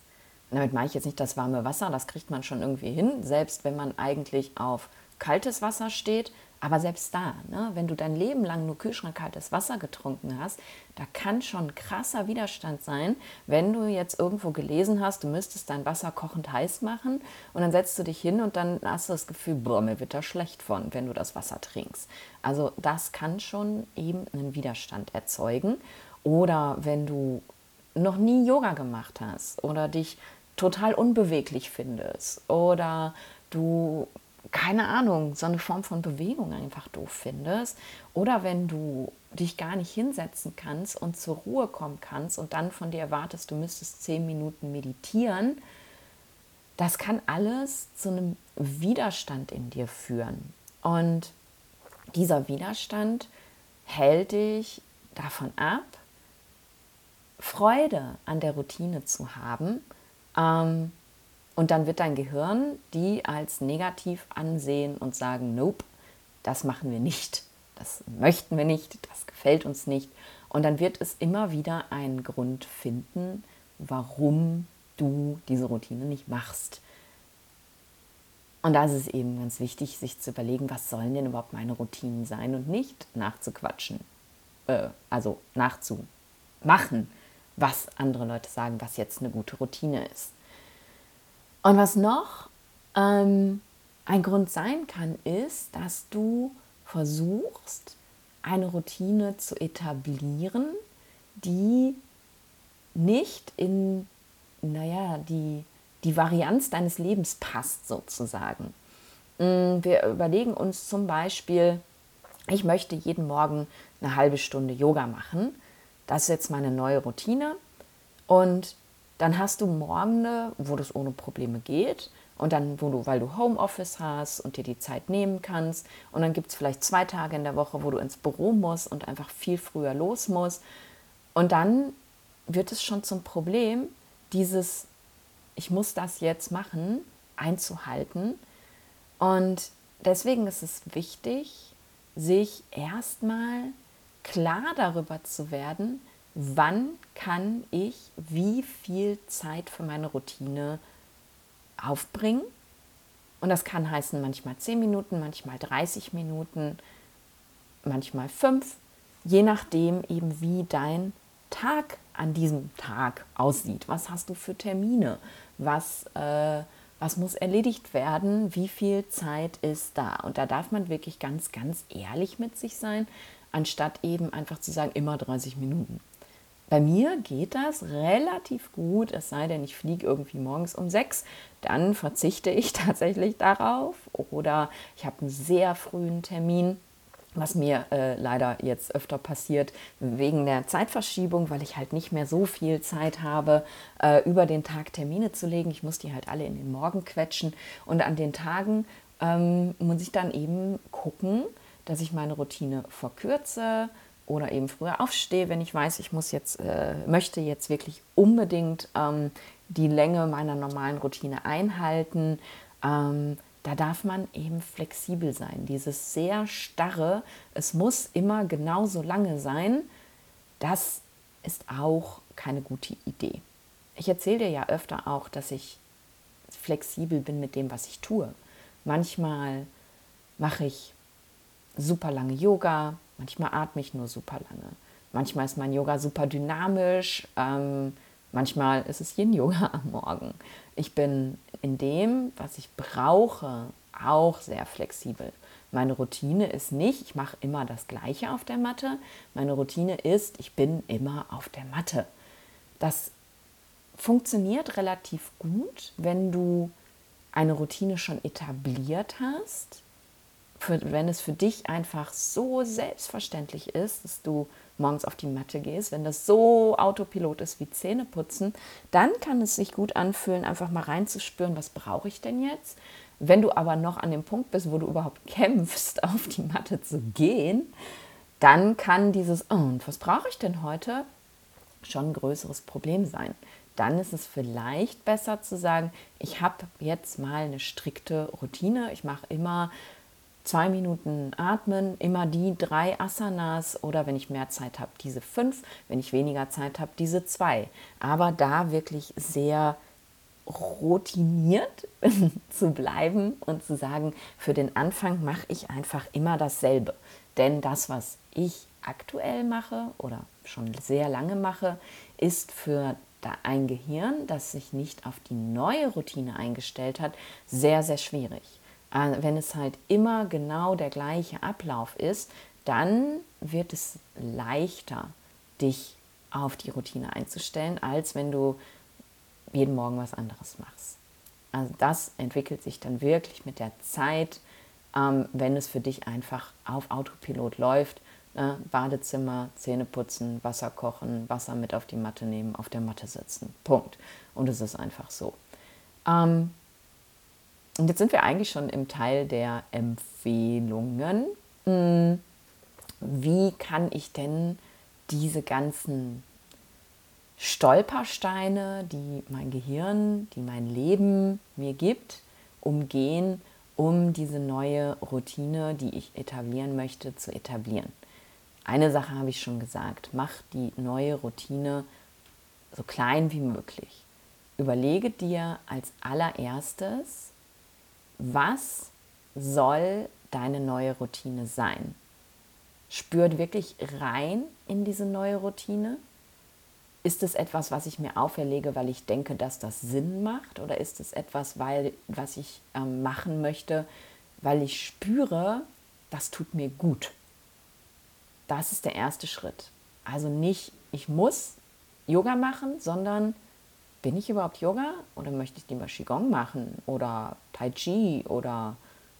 Und 0.49 0.57
damit 0.57 0.73
meine 0.73 0.87
ich 0.87 0.93
jetzt 0.93 1.05
nicht 1.05 1.19
das 1.19 1.37
warme 1.37 1.63
Wasser, 1.65 1.89
das 1.89 2.07
kriegt 2.07 2.29
man 2.29 2.43
schon 2.43 2.61
irgendwie 2.61 2.91
hin, 2.91 3.23
selbst 3.23 3.63
wenn 3.63 3.75
man 3.75 3.97
eigentlich 3.97 4.51
auf 4.55 4.89
kaltes 5.19 5.61
Wasser 5.61 5.89
steht, 5.89 6.31
aber 6.63 6.79
selbst 6.79 7.13
da, 7.13 7.33
ne, 7.49 7.71
wenn 7.73 7.87
du 7.87 7.95
dein 7.95 8.15
Leben 8.15 8.45
lang 8.45 8.65
nur 8.65 8.77
kühlschrankkaltes 8.77 9.51
Wasser 9.51 9.77
getrunken 9.77 10.39
hast, 10.39 10.61
da 10.95 11.03
kann 11.11 11.41
schon 11.41 11.75
krasser 11.75 12.27
Widerstand 12.27 12.81
sein, 12.81 13.17
wenn 13.47 13.73
du 13.73 13.83
jetzt 13.83 14.17
irgendwo 14.17 14.51
gelesen 14.51 15.01
hast, 15.01 15.25
du 15.25 15.27
müsstest 15.27 15.69
dein 15.69 15.85
Wasser 15.85 16.11
kochend 16.11 16.53
heiß 16.53 16.81
machen 16.81 17.19
und 17.53 17.61
dann 17.61 17.73
setzt 17.73 17.99
du 17.99 18.03
dich 18.03 18.21
hin 18.21 18.39
und 18.39 18.55
dann 18.55 18.79
hast 18.85 19.09
du 19.09 19.13
das 19.13 19.27
Gefühl, 19.27 19.55
boah, 19.55 19.81
mir 19.81 19.99
wird 19.99 20.13
da 20.13 20.21
schlecht 20.21 20.63
von, 20.63 20.93
wenn 20.93 21.07
du 21.07 21.13
das 21.13 21.35
Wasser 21.35 21.59
trinkst. 21.59 22.09
Also 22.41 22.71
das 22.77 23.11
kann 23.11 23.41
schon 23.41 23.85
eben 23.97 24.25
einen 24.31 24.55
Widerstand 24.55 25.13
erzeugen. 25.13 25.75
Oder 26.23 26.77
wenn 26.79 27.05
du 27.05 27.41
noch 27.93 28.15
nie 28.15 28.47
Yoga 28.47 28.71
gemacht 28.71 29.19
hast 29.19 29.61
oder 29.65 29.89
dich 29.89 30.17
total 30.55 30.93
unbeweglich 30.93 31.69
findest 31.69 32.49
oder 32.49 33.13
du 33.49 34.07
keine 34.51 34.87
Ahnung, 34.87 35.35
so 35.35 35.45
eine 35.45 35.59
Form 35.59 35.83
von 35.83 36.01
Bewegung 36.01 36.53
einfach 36.53 36.87
doof 36.89 37.11
findest. 37.11 37.77
Oder 38.13 38.43
wenn 38.43 38.67
du 38.67 39.11
dich 39.31 39.57
gar 39.57 39.75
nicht 39.75 39.91
hinsetzen 39.91 40.55
kannst 40.55 41.01
und 41.01 41.17
zur 41.17 41.37
Ruhe 41.37 41.67
kommen 41.67 41.99
kannst 42.01 42.37
und 42.37 42.53
dann 42.53 42.71
von 42.71 42.91
dir 42.91 42.99
erwartest, 42.99 43.51
du 43.51 43.55
müsstest 43.55 44.03
zehn 44.03 44.25
Minuten 44.25 44.71
meditieren, 44.71 45.61
das 46.77 46.97
kann 46.97 47.21
alles 47.25 47.87
zu 47.95 48.09
einem 48.09 48.37
Widerstand 48.55 49.51
in 49.51 49.69
dir 49.69 49.87
führen. 49.87 50.53
Und 50.81 51.31
dieser 52.15 52.47
Widerstand 52.47 53.27
hält 53.85 54.31
dich 54.31 54.81
davon 55.15 55.51
ab, 55.55 55.83
Freude 57.39 58.15
an 58.25 58.39
der 58.39 58.53
Routine 58.53 59.05
zu 59.05 59.35
haben, 59.35 59.83
ähm, 60.37 60.91
und 61.55 61.71
dann 61.71 61.85
wird 61.85 61.99
dein 61.99 62.15
Gehirn 62.15 62.79
die 62.93 63.25
als 63.25 63.61
negativ 63.61 64.25
ansehen 64.33 64.97
und 64.97 65.15
sagen, 65.15 65.55
nope, 65.55 65.85
das 66.41 66.63
machen 66.63 66.91
wir 66.91 66.99
nicht, 66.99 67.43
das 67.75 68.03
möchten 68.19 68.57
wir 68.57 68.65
nicht, 68.65 68.97
das 69.09 69.25
gefällt 69.27 69.65
uns 69.65 69.87
nicht. 69.87 70.09
Und 70.49 70.63
dann 70.63 70.79
wird 70.79 71.01
es 71.01 71.15
immer 71.19 71.51
wieder 71.51 71.85
einen 71.89 72.23
Grund 72.23 72.65
finden, 72.65 73.43
warum 73.79 74.67
du 74.97 75.39
diese 75.47 75.65
Routine 75.65 76.05
nicht 76.05 76.27
machst. 76.27 76.81
Und 78.61 78.73
da 78.73 78.85
ist 78.85 78.93
es 78.93 79.07
eben 79.07 79.39
ganz 79.39 79.59
wichtig, 79.59 79.97
sich 79.97 80.19
zu 80.19 80.29
überlegen, 80.29 80.69
was 80.69 80.89
sollen 80.89 81.13
denn 81.13 81.25
überhaupt 81.25 81.53
meine 81.53 81.73
Routinen 81.73 82.25
sein 82.25 82.55
und 82.55 82.67
nicht 82.67 83.07
nachzuquatschen, 83.13 83.99
äh, 84.67 84.87
also 85.09 85.39
nachzumachen, 85.53 87.11
was 87.57 87.87
andere 87.97 88.25
Leute 88.25 88.49
sagen, 88.49 88.79
was 88.79 88.95
jetzt 88.97 89.19
eine 89.19 89.31
gute 89.31 89.57
Routine 89.57 90.05
ist. 90.07 90.31
Und 91.63 91.77
was 91.77 91.95
noch 91.95 92.49
ähm, 92.95 93.61
ein 94.05 94.21
Grund 94.21 94.49
sein 94.51 94.85
kann, 94.85 95.17
ist, 95.23 95.75
dass 95.75 96.05
du 96.09 96.51
versuchst, 96.85 97.95
eine 98.41 98.67
Routine 98.67 99.37
zu 99.37 99.55
etablieren, 99.59 100.67
die 101.35 101.95
nicht 102.93 103.53
in, 103.55 104.07
naja, 104.61 105.17
die, 105.29 105.63
die 106.03 106.17
Varianz 106.17 106.69
deines 106.69 106.97
Lebens 106.97 107.35
passt 107.35 107.87
sozusagen. 107.87 108.73
Mm, 109.37 109.79
wir 109.81 110.03
überlegen 110.03 110.53
uns 110.53 110.89
zum 110.89 111.07
Beispiel, 111.07 111.79
ich 112.47 112.65
möchte 112.65 112.95
jeden 112.95 113.25
Morgen 113.25 113.67
eine 114.01 114.17
halbe 114.17 114.37
Stunde 114.37 114.73
Yoga 114.73 115.07
machen. 115.07 115.55
Das 116.05 116.23
ist 116.23 116.27
jetzt 116.27 116.51
meine 116.51 116.71
neue 116.71 116.97
Routine. 116.99 117.55
Und 118.27 118.75
dann 119.23 119.37
hast 119.37 119.61
du 119.61 119.67
Morgen, 119.67 120.51
wo 120.57 120.75
das 120.75 120.93
ohne 120.93 121.11
Probleme 121.11 121.59
geht. 121.59 122.11
Und 122.37 122.51
dann, 122.51 122.81
wo 122.81 122.89
du, 122.89 123.05
weil 123.05 123.21
du 123.21 123.37
Homeoffice 123.37 124.01
hast 124.01 124.41
und 124.41 124.57
dir 124.57 124.65
die 124.65 124.77
Zeit 124.77 125.07
nehmen 125.09 125.41
kannst. 125.41 125.87
Und 126.11 126.23
dann 126.23 126.33
gibt 126.33 126.49
es 126.49 126.55
vielleicht 126.55 126.83
zwei 126.83 127.05
Tage 127.05 127.37
in 127.37 127.45
der 127.45 127.55
Woche, 127.55 127.83
wo 127.83 127.91
du 127.91 127.99
ins 127.99 128.17
Büro 128.17 128.51
musst 128.51 128.91
und 128.91 129.07
einfach 129.07 129.29
viel 129.29 129.57
früher 129.57 129.93
los 129.93 130.27
musst. 130.27 130.61
Und 131.33 131.53
dann 131.53 131.93
wird 132.47 132.73
es 132.73 132.83
schon 132.83 133.01
zum 133.03 133.23
Problem, 133.23 133.87
dieses, 134.33 134.87
ich 135.55 135.71
muss 135.71 135.93
das 135.93 136.19
jetzt 136.19 136.51
machen, 136.51 136.99
einzuhalten. 137.37 138.37
Und 139.19 139.71
deswegen 140.03 140.47
ist 140.47 140.63
es 140.63 140.81
wichtig, 140.93 141.73
sich 142.17 142.61
erstmal 142.71 143.69
klar 144.23 144.73
darüber 144.75 145.23
zu 145.23 145.49
werden, 145.49 146.01
wann 146.35 146.89
kann 147.15 147.63
ich 147.71 148.11
wie 148.17 148.63
viel 148.63 149.17
Zeit 149.27 149.69
für 149.69 149.83
meine 149.83 150.07
Routine 150.07 150.79
aufbringen. 151.81 152.41
Und 153.41 153.49
das 153.49 153.63
kann 153.63 153.91
heißen 153.91 154.21
manchmal 154.21 154.55
10 154.57 154.79
Minuten, 154.79 155.19
manchmal 155.19 155.59
30 155.59 156.13
Minuten, 156.13 156.77
manchmal 157.83 158.29
5, 158.29 158.75
je 159.25 159.43
nachdem 159.43 160.01
eben 160.07 160.39
wie 160.41 160.65
dein 160.69 161.13
Tag 161.49 161.97
an 162.13 162.33
diesem 162.33 162.75
Tag 162.77 163.25
aussieht. 163.35 163.87
Was 163.87 164.09
hast 164.09 164.29
du 164.29 164.33
für 164.33 164.55
Termine? 164.55 165.19
Was, 165.57 166.05
äh, 166.15 166.63
was 166.99 167.17
muss 167.17 167.35
erledigt 167.35 167.93
werden? 167.93 168.55
Wie 168.55 168.67
viel 168.67 169.07
Zeit 169.09 169.57
ist 169.57 169.97
da? 169.97 170.15
Und 170.23 170.37
da 170.37 170.45
darf 170.45 170.71
man 170.71 170.89
wirklich 170.89 171.19
ganz, 171.19 171.51
ganz 171.51 171.83
ehrlich 171.89 172.39
mit 172.39 172.57
sich 172.57 172.77
sein, 172.77 173.07
anstatt 173.51 173.99
eben 174.03 174.31
einfach 174.31 174.59
zu 174.59 174.71
sagen, 174.71 174.91
immer 174.93 175.17
30 175.17 175.57
Minuten. 175.57 175.99
Bei 176.73 176.81
mir 176.81 177.17
geht 177.17 177.53
das 177.53 177.83
relativ 177.83 178.71
gut, 178.71 179.11
es 179.11 179.29
sei 179.29 179.45
denn, 179.45 179.63
ich 179.63 179.75
fliege 179.75 180.07
irgendwie 180.07 180.39
morgens 180.39 180.73
um 180.73 180.89
sechs, 180.89 181.23
dann 181.61 181.93
verzichte 181.93 182.49
ich 182.49 182.73
tatsächlich 182.73 183.37
darauf. 183.37 183.95
Oder 184.11 184.71
ich 184.97 185.05
habe 185.05 185.17
einen 185.21 185.29
sehr 185.29 185.75
frühen 185.75 186.23
Termin, 186.23 186.77
was 187.35 187.53
mir 187.53 187.85
äh, 187.91 188.15
leider 188.15 188.57
jetzt 188.63 188.95
öfter 188.95 189.19
passiert, 189.19 189.71
wegen 189.99 190.47
der 190.47 190.65
Zeitverschiebung, 190.65 191.51
weil 191.51 191.61
ich 191.61 191.77
halt 191.77 191.93
nicht 191.93 192.11
mehr 192.11 192.25
so 192.25 192.47
viel 192.47 192.81
Zeit 192.81 193.21
habe, 193.21 193.63
äh, 194.01 194.27
über 194.27 194.47
den 194.47 194.63
Tag 194.63 194.93
Termine 194.93 195.31
zu 195.31 195.45
legen. 195.45 195.69
Ich 195.69 195.83
muss 195.83 195.99
die 195.99 196.11
halt 196.11 196.27
alle 196.27 196.47
in 196.47 196.55
den 196.55 196.71
Morgen 196.71 197.05
quetschen. 197.05 197.53
Und 197.85 198.01
an 198.01 198.15
den 198.15 198.33
Tagen 198.33 198.87
ähm, 199.21 199.75
muss 199.77 200.01
ich 200.01 200.11
dann 200.11 200.31
eben 200.31 200.79
gucken, 200.89 201.43
dass 201.85 202.01
ich 202.01 202.13
meine 202.13 202.33
Routine 202.33 202.83
verkürze 202.89 203.89
oder 204.25 204.51
eben 204.51 204.69
früher 204.69 205.01
aufstehe, 205.01 205.49
wenn 205.49 205.61
ich 205.61 205.73
weiß, 205.73 205.99
ich 205.99 206.11
muss 206.11 206.31
jetzt, 206.31 206.59
äh, 206.59 206.95
möchte 207.07 207.41
jetzt 207.41 207.69
wirklich 207.69 208.01
unbedingt 208.15 208.87
ähm, 208.95 209.31
die 209.67 209.87
Länge 209.87 210.27
meiner 210.27 210.55
normalen 210.55 210.97
Routine 210.97 211.45
einhalten. 211.45 212.39
Ähm, 212.83 213.37
da 213.63 213.75
darf 213.75 214.03
man 214.03 214.27
eben 214.33 214.61
flexibel 214.61 215.33
sein. 215.33 215.65
Dieses 215.65 216.13
sehr 216.13 216.47
starre, 216.47 217.23
es 217.53 217.73
muss 217.73 218.09
immer 218.13 218.45
genauso 218.45 219.01
lange 219.01 219.39
sein, 219.39 219.83
das 220.59 221.01
ist 221.43 221.65
auch 221.67 222.21
keine 222.35 222.61
gute 222.61 222.95
Idee. 223.05 223.41
Ich 223.95 224.09
erzähle 224.09 224.39
dir 224.39 224.49
ja 224.49 224.67
öfter 224.67 225.07
auch, 225.07 225.29
dass 225.29 225.51
ich 225.51 225.77
flexibel 226.49 227.19
bin 227.19 227.39
mit 227.39 227.55
dem, 227.55 227.71
was 227.71 227.87
ich 227.87 227.99
tue. 227.99 228.33
Manchmal 228.85 229.65
mache 230.37 230.65
ich 230.65 230.93
super 231.77 232.11
lange 232.11 232.33
Yoga, 232.33 232.97
manchmal 233.17 233.53
atme 233.53 233.81
ich 233.81 233.93
nur 233.93 234.07
super 234.07 234.39
lange. 234.49 234.71
Manchmal 235.11 235.45
ist 235.45 235.57
mein 235.57 235.73
Yoga 235.73 235.99
super 235.99 236.25
dynamisch, 236.25 237.27
ähm, 237.35 237.93
manchmal 238.31 238.83
ist 238.83 239.01
es 239.01 239.17
Yin-Yoga 239.17 239.69
am 239.73 239.91
Morgen. 239.91 240.33
Ich 240.75 240.95
bin 240.95 241.37
in 241.61 241.77
dem, 241.77 242.31
was 242.35 242.57
ich 242.57 242.69
brauche, 242.75 243.67
auch 244.03 244.41
sehr 244.41 244.65
flexibel. 244.65 245.31
Meine 245.71 245.93
Routine 245.93 246.47
ist 246.47 246.71
nicht, 246.71 247.01
ich 247.01 247.15
mache 247.15 247.37
immer 247.41 247.65
das 247.65 247.87
Gleiche 247.87 248.31
auf 248.31 248.43
der 248.43 248.57
Matte. 248.57 248.97
Meine 249.33 249.53
Routine 249.53 249.95
ist, 249.97 250.39
ich 250.39 250.53
bin 250.53 250.83
immer 250.87 251.25
auf 251.29 251.49
der 251.49 251.65
Matte. 251.65 252.05
Das 252.79 253.11
funktioniert 253.95 254.77
relativ 254.77 255.31
gut, 255.39 255.93
wenn 255.97 256.31
du 256.31 256.71
eine 257.31 257.53
Routine 257.53 257.97
schon 257.97 258.23
etabliert 258.23 259.15
hast 259.19 259.82
für, 260.63 260.79
wenn 260.91 261.09
es 261.09 261.21
für 261.21 261.33
dich 261.33 261.69
einfach 261.69 262.13
so 262.13 262.63
selbstverständlich 262.63 263.75
ist, 263.75 264.03
dass 264.03 264.21
du 264.21 264.47
morgens 264.77 265.05
auf 265.05 265.15
die 265.15 265.27
Matte 265.27 265.59
gehst, 265.59 265.91
wenn 265.91 266.03
das 266.03 266.25
so 266.25 266.77
Autopilot 266.77 267.41
ist 267.41 267.59
wie 267.59 267.69
Zähneputzen, 267.69 268.53
dann 268.91 269.11
kann 269.19 269.41
es 269.41 269.55
sich 269.55 269.73
gut 269.73 269.95
anfühlen, 269.95 270.45
einfach 270.45 270.71
mal 270.71 270.83
reinzuspüren, 270.83 271.55
was 271.57 271.69
brauche 271.69 272.07
ich 272.07 272.21
denn 272.21 272.41
jetzt? 272.41 272.77
Wenn 273.19 273.41
du 273.41 273.51
aber 273.51 273.75
noch 273.75 273.97
an 273.97 274.11
dem 274.11 274.23
Punkt 274.23 274.51
bist, 274.51 274.71
wo 274.71 274.77
du 274.77 274.87
überhaupt 274.87 275.23
kämpfst, 275.27 276.03
auf 276.03 276.27
die 276.29 276.41
Matte 276.41 276.81
zu 276.81 276.99
gehen, 276.99 277.73
dann 278.39 278.77
kann 278.77 279.11
dieses, 279.11 279.45
oh, 279.49 279.55
und 279.55 279.87
was 279.87 279.97
brauche 279.97 280.29
ich 280.29 280.37
denn 280.37 280.63
heute, 280.63 281.05
schon 281.83 282.09
ein 282.09 282.13
größeres 282.13 282.61
Problem 282.61 283.05
sein. 283.05 283.35
Dann 283.75 283.99
ist 283.99 284.13
es 284.13 284.25
vielleicht 284.25 285.03
besser 285.03 285.41
zu 285.41 285.57
sagen, 285.57 285.91
ich 286.19 286.41
habe 286.41 286.67
jetzt 286.79 287.19
mal 287.19 287.43
eine 287.43 287.59
strikte 287.59 288.29
Routine. 288.41 288.93
Ich 288.93 289.03
mache 289.03 289.25
immer 289.29 289.71
zwei 290.43 290.69
Minuten 290.69 291.31
atmen, 291.37 291.95
immer 291.99 292.25
die 292.25 292.55
drei 292.57 292.99
Asanas 292.99 293.83
oder 293.83 294.05
wenn 294.05 294.15
ich 294.15 294.29
mehr 294.29 294.49
Zeit 294.49 294.79
habe, 294.79 294.91
diese 295.01 295.21
fünf, 295.21 295.63
wenn 295.87 295.99
ich 295.99 296.13
weniger 296.13 296.49
Zeit 296.49 296.79
habe, 296.79 296.91
diese 296.99 297.25
zwei. 297.25 297.69
Aber 297.99 298.31
da 298.31 298.71
wirklich 298.71 299.13
sehr 299.15 299.77
routiniert 300.45 301.87
zu 302.49 302.71
bleiben 302.71 303.33
und 303.39 303.63
zu 303.63 303.77
sagen, 303.77 304.13
für 304.37 304.53
den 304.53 304.75
Anfang 304.75 305.23
mache 305.23 305.45
ich 305.47 305.69
einfach 305.69 306.05
immer 306.11 306.37
dasselbe. 306.37 306.93
Denn 307.37 307.61
das, 307.61 307.89
was 307.89 308.17
ich 308.33 308.67
aktuell 308.81 309.43
mache 309.43 309.87
oder 309.97 310.25
schon 310.43 310.73
sehr 310.81 311.07
lange 311.07 311.35
mache, 311.35 311.77
ist 312.17 312.51
für 312.51 312.97
ein 313.43 313.67
Gehirn, 313.67 314.27
das 314.27 314.51
sich 314.51 314.73
nicht 314.73 315.05
auf 315.05 315.19
die 315.21 315.33
neue 315.33 315.87
Routine 315.87 316.35
eingestellt 316.35 316.99
hat, 316.99 317.13
sehr, 317.47 317.81
sehr 317.81 317.97
schwierig. 317.97 318.59
Äh, 318.93 319.21
wenn 319.21 319.35
es 319.35 319.55
halt 319.55 319.77
immer 319.87 320.25
genau 320.25 320.75
der 320.75 320.89
gleiche 320.89 321.41
Ablauf 321.43 321.95
ist, 321.97 322.31
dann 322.65 323.19
wird 323.41 323.73
es 323.73 323.97
leichter, 324.15 325.09
dich 325.59 325.95
auf 326.31 326.55
die 326.55 326.69
Routine 326.69 327.15
einzustellen, 327.15 327.81
als 327.81 328.15
wenn 328.15 328.31
du 328.31 328.59
jeden 329.51 329.75
Morgen 329.75 329.97
was 329.97 330.13
anderes 330.13 330.57
machst. 330.59 330.97
Also 331.51 331.73
das 331.77 332.11
entwickelt 332.17 332.63
sich 332.63 332.79
dann 332.79 333.01
wirklich 333.01 333.45
mit 333.45 333.59
der 333.59 333.71
Zeit, 333.81 334.39
ähm, 334.95 335.27
wenn 335.33 335.55
es 335.55 335.67
für 335.67 335.79
dich 335.79 336.07
einfach 336.07 336.51
auf 336.65 336.89
Autopilot 336.89 337.57
läuft. 337.57 338.01
Ne? 338.33 338.59
Badezimmer, 338.71 339.49
Zähne 339.55 339.85
putzen, 339.85 340.43
Wasser 340.43 340.71
kochen, 340.71 341.29
Wasser 341.29 341.53
mit 341.53 341.75
auf 341.75 341.85
die 341.85 341.95
Matte 341.95 342.25
nehmen, 342.25 342.55
auf 342.55 342.69
der 342.69 342.81
Matte 342.81 343.05
sitzen. 343.05 343.53
Punkt. 343.63 343.97
Und 344.33 344.49
es 344.49 344.61
ist 344.61 344.75
einfach 344.75 345.11
so. 345.11 345.33
Ähm, 346.07 346.51
und 347.77 347.87
jetzt 347.87 347.97
sind 347.97 348.11
wir 348.11 348.23
eigentlich 348.23 348.51
schon 348.51 348.69
im 348.69 348.87
Teil 348.87 349.25
der 349.27 349.63
Empfehlungen. 349.71 351.25
Hm, 351.65 352.19
wie 352.99 353.51
kann 353.51 353.89
ich 353.91 354.11
denn 354.11 354.59
diese 355.09 355.41
ganzen 355.41 356.23
Stolpersteine, 357.37 358.85
die 358.91 359.23
mein 359.29 359.49
Gehirn, 359.49 360.27
die 360.35 360.41
mein 360.41 360.67
Leben 360.67 361.39
mir 361.55 361.73
gibt, 361.73 362.19
umgehen, 362.61 363.41
um 363.75 364.13
diese 364.13 364.39
neue 364.39 364.95
Routine, 364.99 365.73
die 365.73 365.97
ich 365.97 366.11
etablieren 366.13 366.75
möchte, 366.75 367.15
zu 367.15 367.33
etablieren? 367.33 367.91
Eine 368.65 368.91
Sache 368.91 369.15
habe 369.15 369.29
ich 369.29 369.41
schon 369.41 369.59
gesagt, 369.59 370.09
mach 370.13 370.31
die 370.53 370.71
neue 370.77 371.15
Routine 371.15 371.83
so 372.75 372.83
klein 372.83 373.31
wie 373.31 373.41
möglich. 373.41 374.03
Überlege 374.57 375.09
dir 375.09 375.59
als 375.65 375.91
allererstes, 376.01 377.32
was 378.17 378.91
soll 379.35 380.09
deine 380.31 380.59
neue 380.59 380.97
Routine 380.97 381.47
sein? 381.47 381.95
Spürt 382.89 383.37
wirklich 383.37 383.75
rein 383.99 384.43
in 384.67 384.85
diese 384.85 385.05
neue 385.05 385.37
Routine? 385.37 385.97
Ist 387.03 387.23
es 387.23 387.35
etwas, 387.35 387.71
was 387.71 387.85
ich 387.85 387.99
mir 387.99 388.15
auferlege, 388.15 388.75
weil 388.75 388.87
ich 388.87 389.05
denke, 389.05 389.35
dass 389.35 389.59
das 389.59 389.81
Sinn 389.81 390.23
macht? 390.23 390.59
Oder 390.59 390.79
ist 390.79 390.99
es 390.99 391.11
etwas, 391.11 391.59
weil, 391.59 391.93
was 392.07 392.37
ich 392.37 392.61
ähm, 392.73 393.03
machen 393.03 393.41
möchte, 393.41 393.85
weil 394.41 394.61
ich 394.61 394.85
spüre, 394.85 395.61
das 396.09 396.31
tut 396.31 396.53
mir 396.53 396.69
gut? 396.69 397.11
Das 398.47 398.71
ist 398.71 398.85
der 398.85 398.95
erste 398.95 399.27
Schritt. 399.27 399.69
Also 400.05 400.29
nicht, 400.29 400.71
ich 400.91 401.09
muss 401.09 401.55
Yoga 402.07 402.35
machen, 402.35 402.79
sondern 402.79 403.35
bin 404.03 404.17
ich 404.17 404.29
überhaupt 404.29 404.57
Yoga 404.57 404.93
oder 405.15 405.31
möchte 405.31 405.57
ich 405.57 405.67
lieber 405.69 405.87
Qigong 405.87 406.29
machen 406.29 406.77
oder 406.85 407.37
Tai 407.53 407.71
Chi 407.71 408.23
oder 408.27 408.75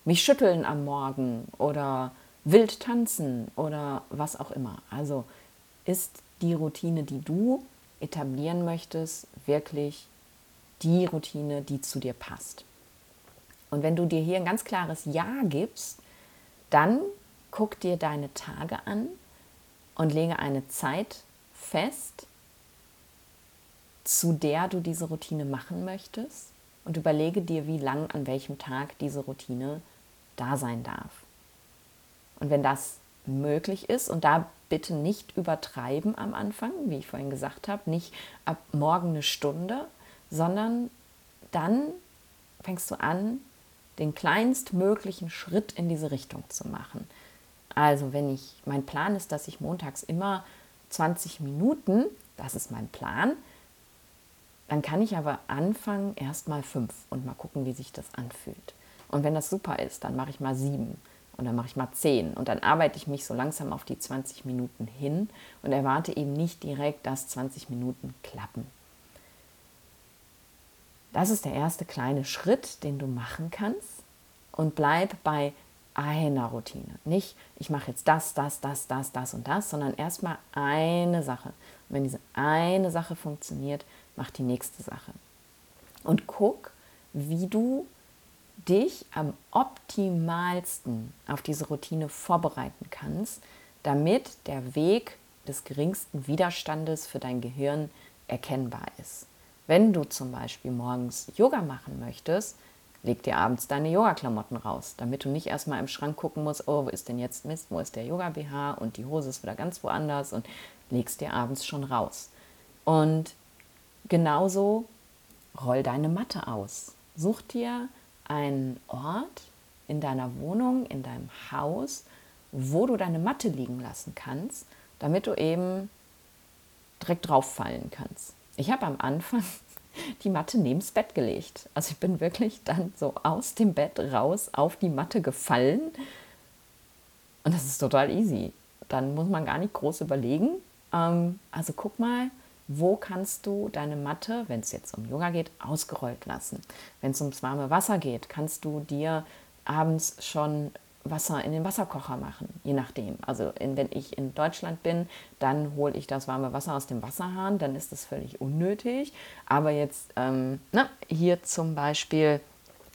mich 0.06 0.22
schütteln 0.22 0.66
am 0.66 0.86
Morgen 0.86 1.48
oder 1.58 2.12
wild 2.44 2.82
tanzen 2.82 3.48
oder 3.56 4.04
was 4.10 4.40
auch 4.40 4.52
immer. 4.52 4.84
Also 4.92 5.24
ist 5.86 6.22
die 6.42 6.54
Routine, 6.54 7.04
die 7.04 7.22
du 7.22 7.64
etablieren 8.02 8.66
möchtest, 8.66 9.28
wirklich 9.46 10.08
die 10.82 11.06
Routine, 11.06 11.62
die 11.62 11.82
zu 11.82 12.00
dir 12.00 12.14
passt. 12.14 12.66
Und 13.72 13.82
wenn 13.82 13.96
du 13.96 14.06
dir 14.06 14.20
hier 14.20 14.38
ein 14.38 14.46
ganz 14.46 14.66
klares 14.66 15.06
Ja 15.06 15.26
gibst, 15.44 16.00
dann 16.70 17.00
guck 17.52 17.80
dir 17.80 17.96
deine 17.96 18.34
Tage 18.34 18.86
an 18.86 19.08
und 19.96 20.14
lege 20.14 20.40
eine 20.40 20.68
Zeit 20.68 21.24
fest, 21.54 22.28
zu 24.04 24.34
der 24.34 24.68
du 24.68 24.80
diese 24.80 25.06
Routine 25.06 25.46
machen 25.46 25.86
möchtest 25.86 26.50
und 26.86 26.98
überlege 26.98 27.42
dir, 27.42 27.68
wie 27.68 27.78
lang 27.78 28.10
an 28.12 28.28
welchem 28.28 28.58
Tag 28.58 28.98
diese 29.00 29.22
Routine 29.22 29.82
da 30.36 30.58
sein 30.58 30.84
darf. 30.84 31.12
Und 32.40 32.50
wenn 32.50 32.64
das 32.64 32.98
möglich 33.26 33.90
ist, 33.90 34.10
und 34.10 34.24
da 34.24 34.48
bitte 34.70 34.94
nicht 34.94 35.38
übertreiben 35.38 36.18
am 36.18 36.34
Anfang, 36.34 36.72
wie 36.88 36.98
ich 36.98 37.08
vorhin 37.08 37.30
gesagt 37.30 37.68
habe, 37.68 37.90
nicht 37.90 38.14
ab 38.44 38.58
morgen 38.74 39.10
eine 39.10 39.24
Stunde, 39.24 39.86
sondern 40.30 40.90
dann 41.52 41.84
fängst 42.62 42.90
du 42.92 43.00
an, 43.00 43.40
den 44.00 44.16
kleinstmöglichen 44.16 45.30
Schritt 45.30 45.74
in 45.74 45.88
diese 45.88 46.12
Richtung 46.12 46.44
zu 46.50 46.68
machen. 46.68 47.08
Also 47.76 48.14
wenn 48.14 48.34
ich, 48.34 48.56
mein 48.66 48.86
Plan 48.86 49.16
ist, 49.16 49.32
dass 49.32 49.48
ich 49.48 49.62
montags 49.62 50.04
immer 50.04 50.44
20 50.90 51.40
Minuten, 51.40 52.06
das 52.38 52.56
ist 52.56 52.72
mein 52.72 52.88
Plan, 52.88 53.34
dann 54.74 54.82
kann 54.82 55.04
ich 55.04 55.16
aber 55.16 55.38
anfangen, 55.48 56.16
erst 56.16 56.48
mal 56.48 56.64
fünf 56.64 56.96
und 57.12 57.28
mal 57.28 57.36
gucken, 57.36 57.68
wie 57.68 57.74
sich 57.74 57.92
das 57.92 58.08
anfühlt. 58.16 58.74
Und 59.08 59.24
wenn 59.24 59.36
das 59.36 59.52
super 59.52 59.78
ist, 59.78 60.04
dann 60.04 60.16
mache 60.16 60.32
ich 60.32 60.40
mal 60.40 60.56
sieben 60.56 61.00
und 61.38 61.46
dann 61.46 61.56
mache 61.56 61.68
ich 61.68 61.76
mal 61.76 61.92
zehn 61.92 62.34
und 62.34 62.48
dann 62.48 62.58
arbeite 62.58 62.98
ich 62.98 63.06
mich 63.06 63.24
so 63.24 63.36
langsam 63.36 63.72
auf 63.72 63.84
die 63.84 64.00
20 64.00 64.46
Minuten 64.46 64.88
hin 64.88 65.30
und 65.62 65.72
erwarte 65.72 66.18
eben 66.18 66.34
nicht 66.34 66.64
direkt, 66.64 67.06
dass 67.06 67.28
20 67.28 67.70
Minuten 67.70 68.16
klappen. 68.24 68.66
Das 71.12 71.30
ist 71.30 71.46
der 71.46 71.54
erste 71.54 71.86
kleine 71.86 72.26
Schritt, 72.26 72.84
den 72.84 72.98
du 72.98 73.06
machen 73.06 73.52
kannst 73.52 74.02
und 74.54 74.74
bleib 74.74 75.22
bei 75.24 75.54
einer 75.94 76.48
Routine. 76.48 76.96
Nicht, 77.06 77.36
ich 77.58 77.70
mache 77.70 77.92
jetzt 77.92 78.08
das, 78.08 78.34
das, 78.34 78.60
das, 78.60 78.88
das, 78.88 79.12
das 79.12 79.36
und 79.36 79.48
das, 79.48 79.70
sondern 79.70 79.94
erstmal 79.94 80.40
eine 80.52 81.22
Sache. 81.22 81.50
Und 81.90 81.96
wenn 81.96 82.04
diese 82.06 82.20
eine 82.34 82.90
Sache 82.90 83.16
funktioniert, 83.16 83.86
mach 84.16 84.32
die 84.32 84.44
nächste 84.44 84.84
Sache. 84.84 85.12
Und 86.04 86.28
guck, 86.28 86.72
wie 87.14 87.48
du 87.48 87.86
dich 88.68 89.06
am 89.14 89.34
optimalsten 89.52 91.14
auf 91.28 91.42
diese 91.42 91.68
Routine 91.68 92.10
vorbereiten 92.10 92.88
kannst, 92.90 93.42
damit 93.84 94.32
der 94.48 94.76
Weg 94.76 95.18
des 95.48 95.64
geringsten 95.64 96.28
Widerstandes 96.28 97.08
für 97.08 97.20
dein 97.20 97.42
Gehirn 97.42 97.90
erkennbar 98.28 98.86
ist. 99.00 99.28
Wenn 99.68 99.94
du 99.94 100.04
zum 100.04 100.32
Beispiel 100.32 100.72
morgens 100.72 101.28
Yoga 101.36 101.62
machen 101.62 102.00
möchtest, 102.00 102.58
leg 103.04 103.22
dir 103.24 103.38
abends 103.38 103.68
deine 103.68 103.90
Yoga-Klamotten 103.90 104.56
raus, 104.56 104.96
damit 104.98 105.26
du 105.26 105.30
nicht 105.30 105.48
erstmal 105.48 105.80
im 105.80 105.88
Schrank 105.88 106.16
gucken 106.16 106.44
musst, 106.44 106.68
oh, 106.68 106.86
wo 106.86 106.90
ist 106.90 107.10
denn 107.10 107.20
jetzt 107.20 107.46
Mist, 107.46 107.68
wo 107.70 107.80
ist 107.80 107.96
der 107.96 108.06
Yoga-BH 108.06 108.74
und 108.74 108.98
die 108.98 109.06
Hose 109.06 109.30
ist 109.30 109.44
wieder 109.44 109.56
ganz 109.56 109.84
woanders 109.84 110.32
und 110.32 110.46
legst 110.90 111.22
dir 111.22 111.34
abends 111.34 111.66
schon 111.66 111.84
raus. 111.84 112.30
Und 112.86 113.34
genauso 114.10 114.86
roll 115.64 115.84
deine 115.84 116.10
Matte 116.10 116.48
aus. 116.48 116.94
Such 117.16 117.42
dir 117.42 117.88
einen 118.26 118.80
Ort 118.88 119.44
in 119.88 120.02
deiner 120.02 120.36
Wohnung, 120.40 120.86
in 120.88 121.04
deinem 121.04 121.30
Haus, 121.52 122.04
wo 122.52 122.86
du 122.86 122.98
deine 122.98 123.20
Matte 123.20 123.50
liegen 123.50 123.82
lassen 123.82 124.14
kannst, 124.16 124.66
damit 125.00 125.28
du 125.28 125.34
eben 125.34 125.90
direkt 127.02 127.28
drauf 127.28 127.54
fallen 127.54 127.90
kannst. 127.92 128.34
Ich 128.56 128.72
habe 128.72 128.86
am 128.86 128.96
Anfang 129.00 129.44
die 130.24 130.30
Matte 130.30 130.58
neben 130.58 130.80
das 130.80 130.92
Bett 130.92 131.16
gelegt. 131.16 131.70
Also 131.74 131.92
ich 131.92 131.98
bin 131.98 132.20
wirklich 132.20 132.62
dann 132.64 132.94
so 132.96 133.14
aus 133.24 133.56
dem 133.56 133.74
Bett 133.74 134.00
raus 134.00 134.50
auf 134.54 134.76
die 134.78 134.90
Matte 134.90 135.22
gefallen. 135.22 135.82
Und 137.44 137.54
das 137.54 137.66
ist 137.66 137.80
total 137.80 138.10
easy. 138.10 138.54
Dann 138.90 139.16
muss 139.16 139.28
man 139.28 139.46
gar 139.46 139.58
nicht 139.58 139.74
groß 139.74 140.02
überlegen. 140.02 140.50
Ähm, 140.94 141.40
also 141.52 141.74
guck 141.74 142.00
mal, 142.00 142.30
wo 142.68 142.96
kannst 142.96 143.46
du 143.46 143.70
deine 143.70 143.96
Matte, 143.96 144.46
wenn 144.48 144.62
es 144.62 144.72
jetzt 144.72 144.98
um 144.98 145.06
Yoga 145.06 145.30
geht, 145.30 145.52
ausgerollt 145.60 146.26
lassen. 146.26 146.62
Wenn 147.02 147.12
es 147.12 147.22
ums 147.22 147.44
warme 147.44 147.70
Wasser 147.70 147.98
geht, 147.98 148.30
kannst 148.30 148.66
du 148.66 148.80
dir 148.82 149.26
abends 149.66 150.16
schon 150.20 150.72
Wasser 151.06 151.44
in 151.44 151.52
den 151.52 151.66
Wasserkocher 151.66 152.16
machen, 152.16 152.48
je 152.64 152.74
nachdem. 152.74 153.18
Also 153.26 153.52
in, 153.60 153.76
wenn 153.76 153.90
ich 153.92 154.18
in 154.18 154.34
Deutschland 154.34 154.84
bin, 154.84 155.10
dann 155.40 155.76
hole 155.76 155.94
ich 155.96 156.08
das 156.08 156.28
warme 156.28 156.54
Wasser 156.54 156.76
aus 156.76 156.88
dem 156.88 157.02
Wasserhahn, 157.02 157.58
dann 157.58 157.76
ist 157.76 157.92
das 157.92 158.06
völlig 158.06 158.40
unnötig. 158.40 159.14
Aber 159.46 159.72
jetzt 159.72 160.14
ähm, 160.16 160.62
na, 160.72 160.90
hier 161.10 161.44
zum 161.44 161.76
Beispiel 161.76 162.40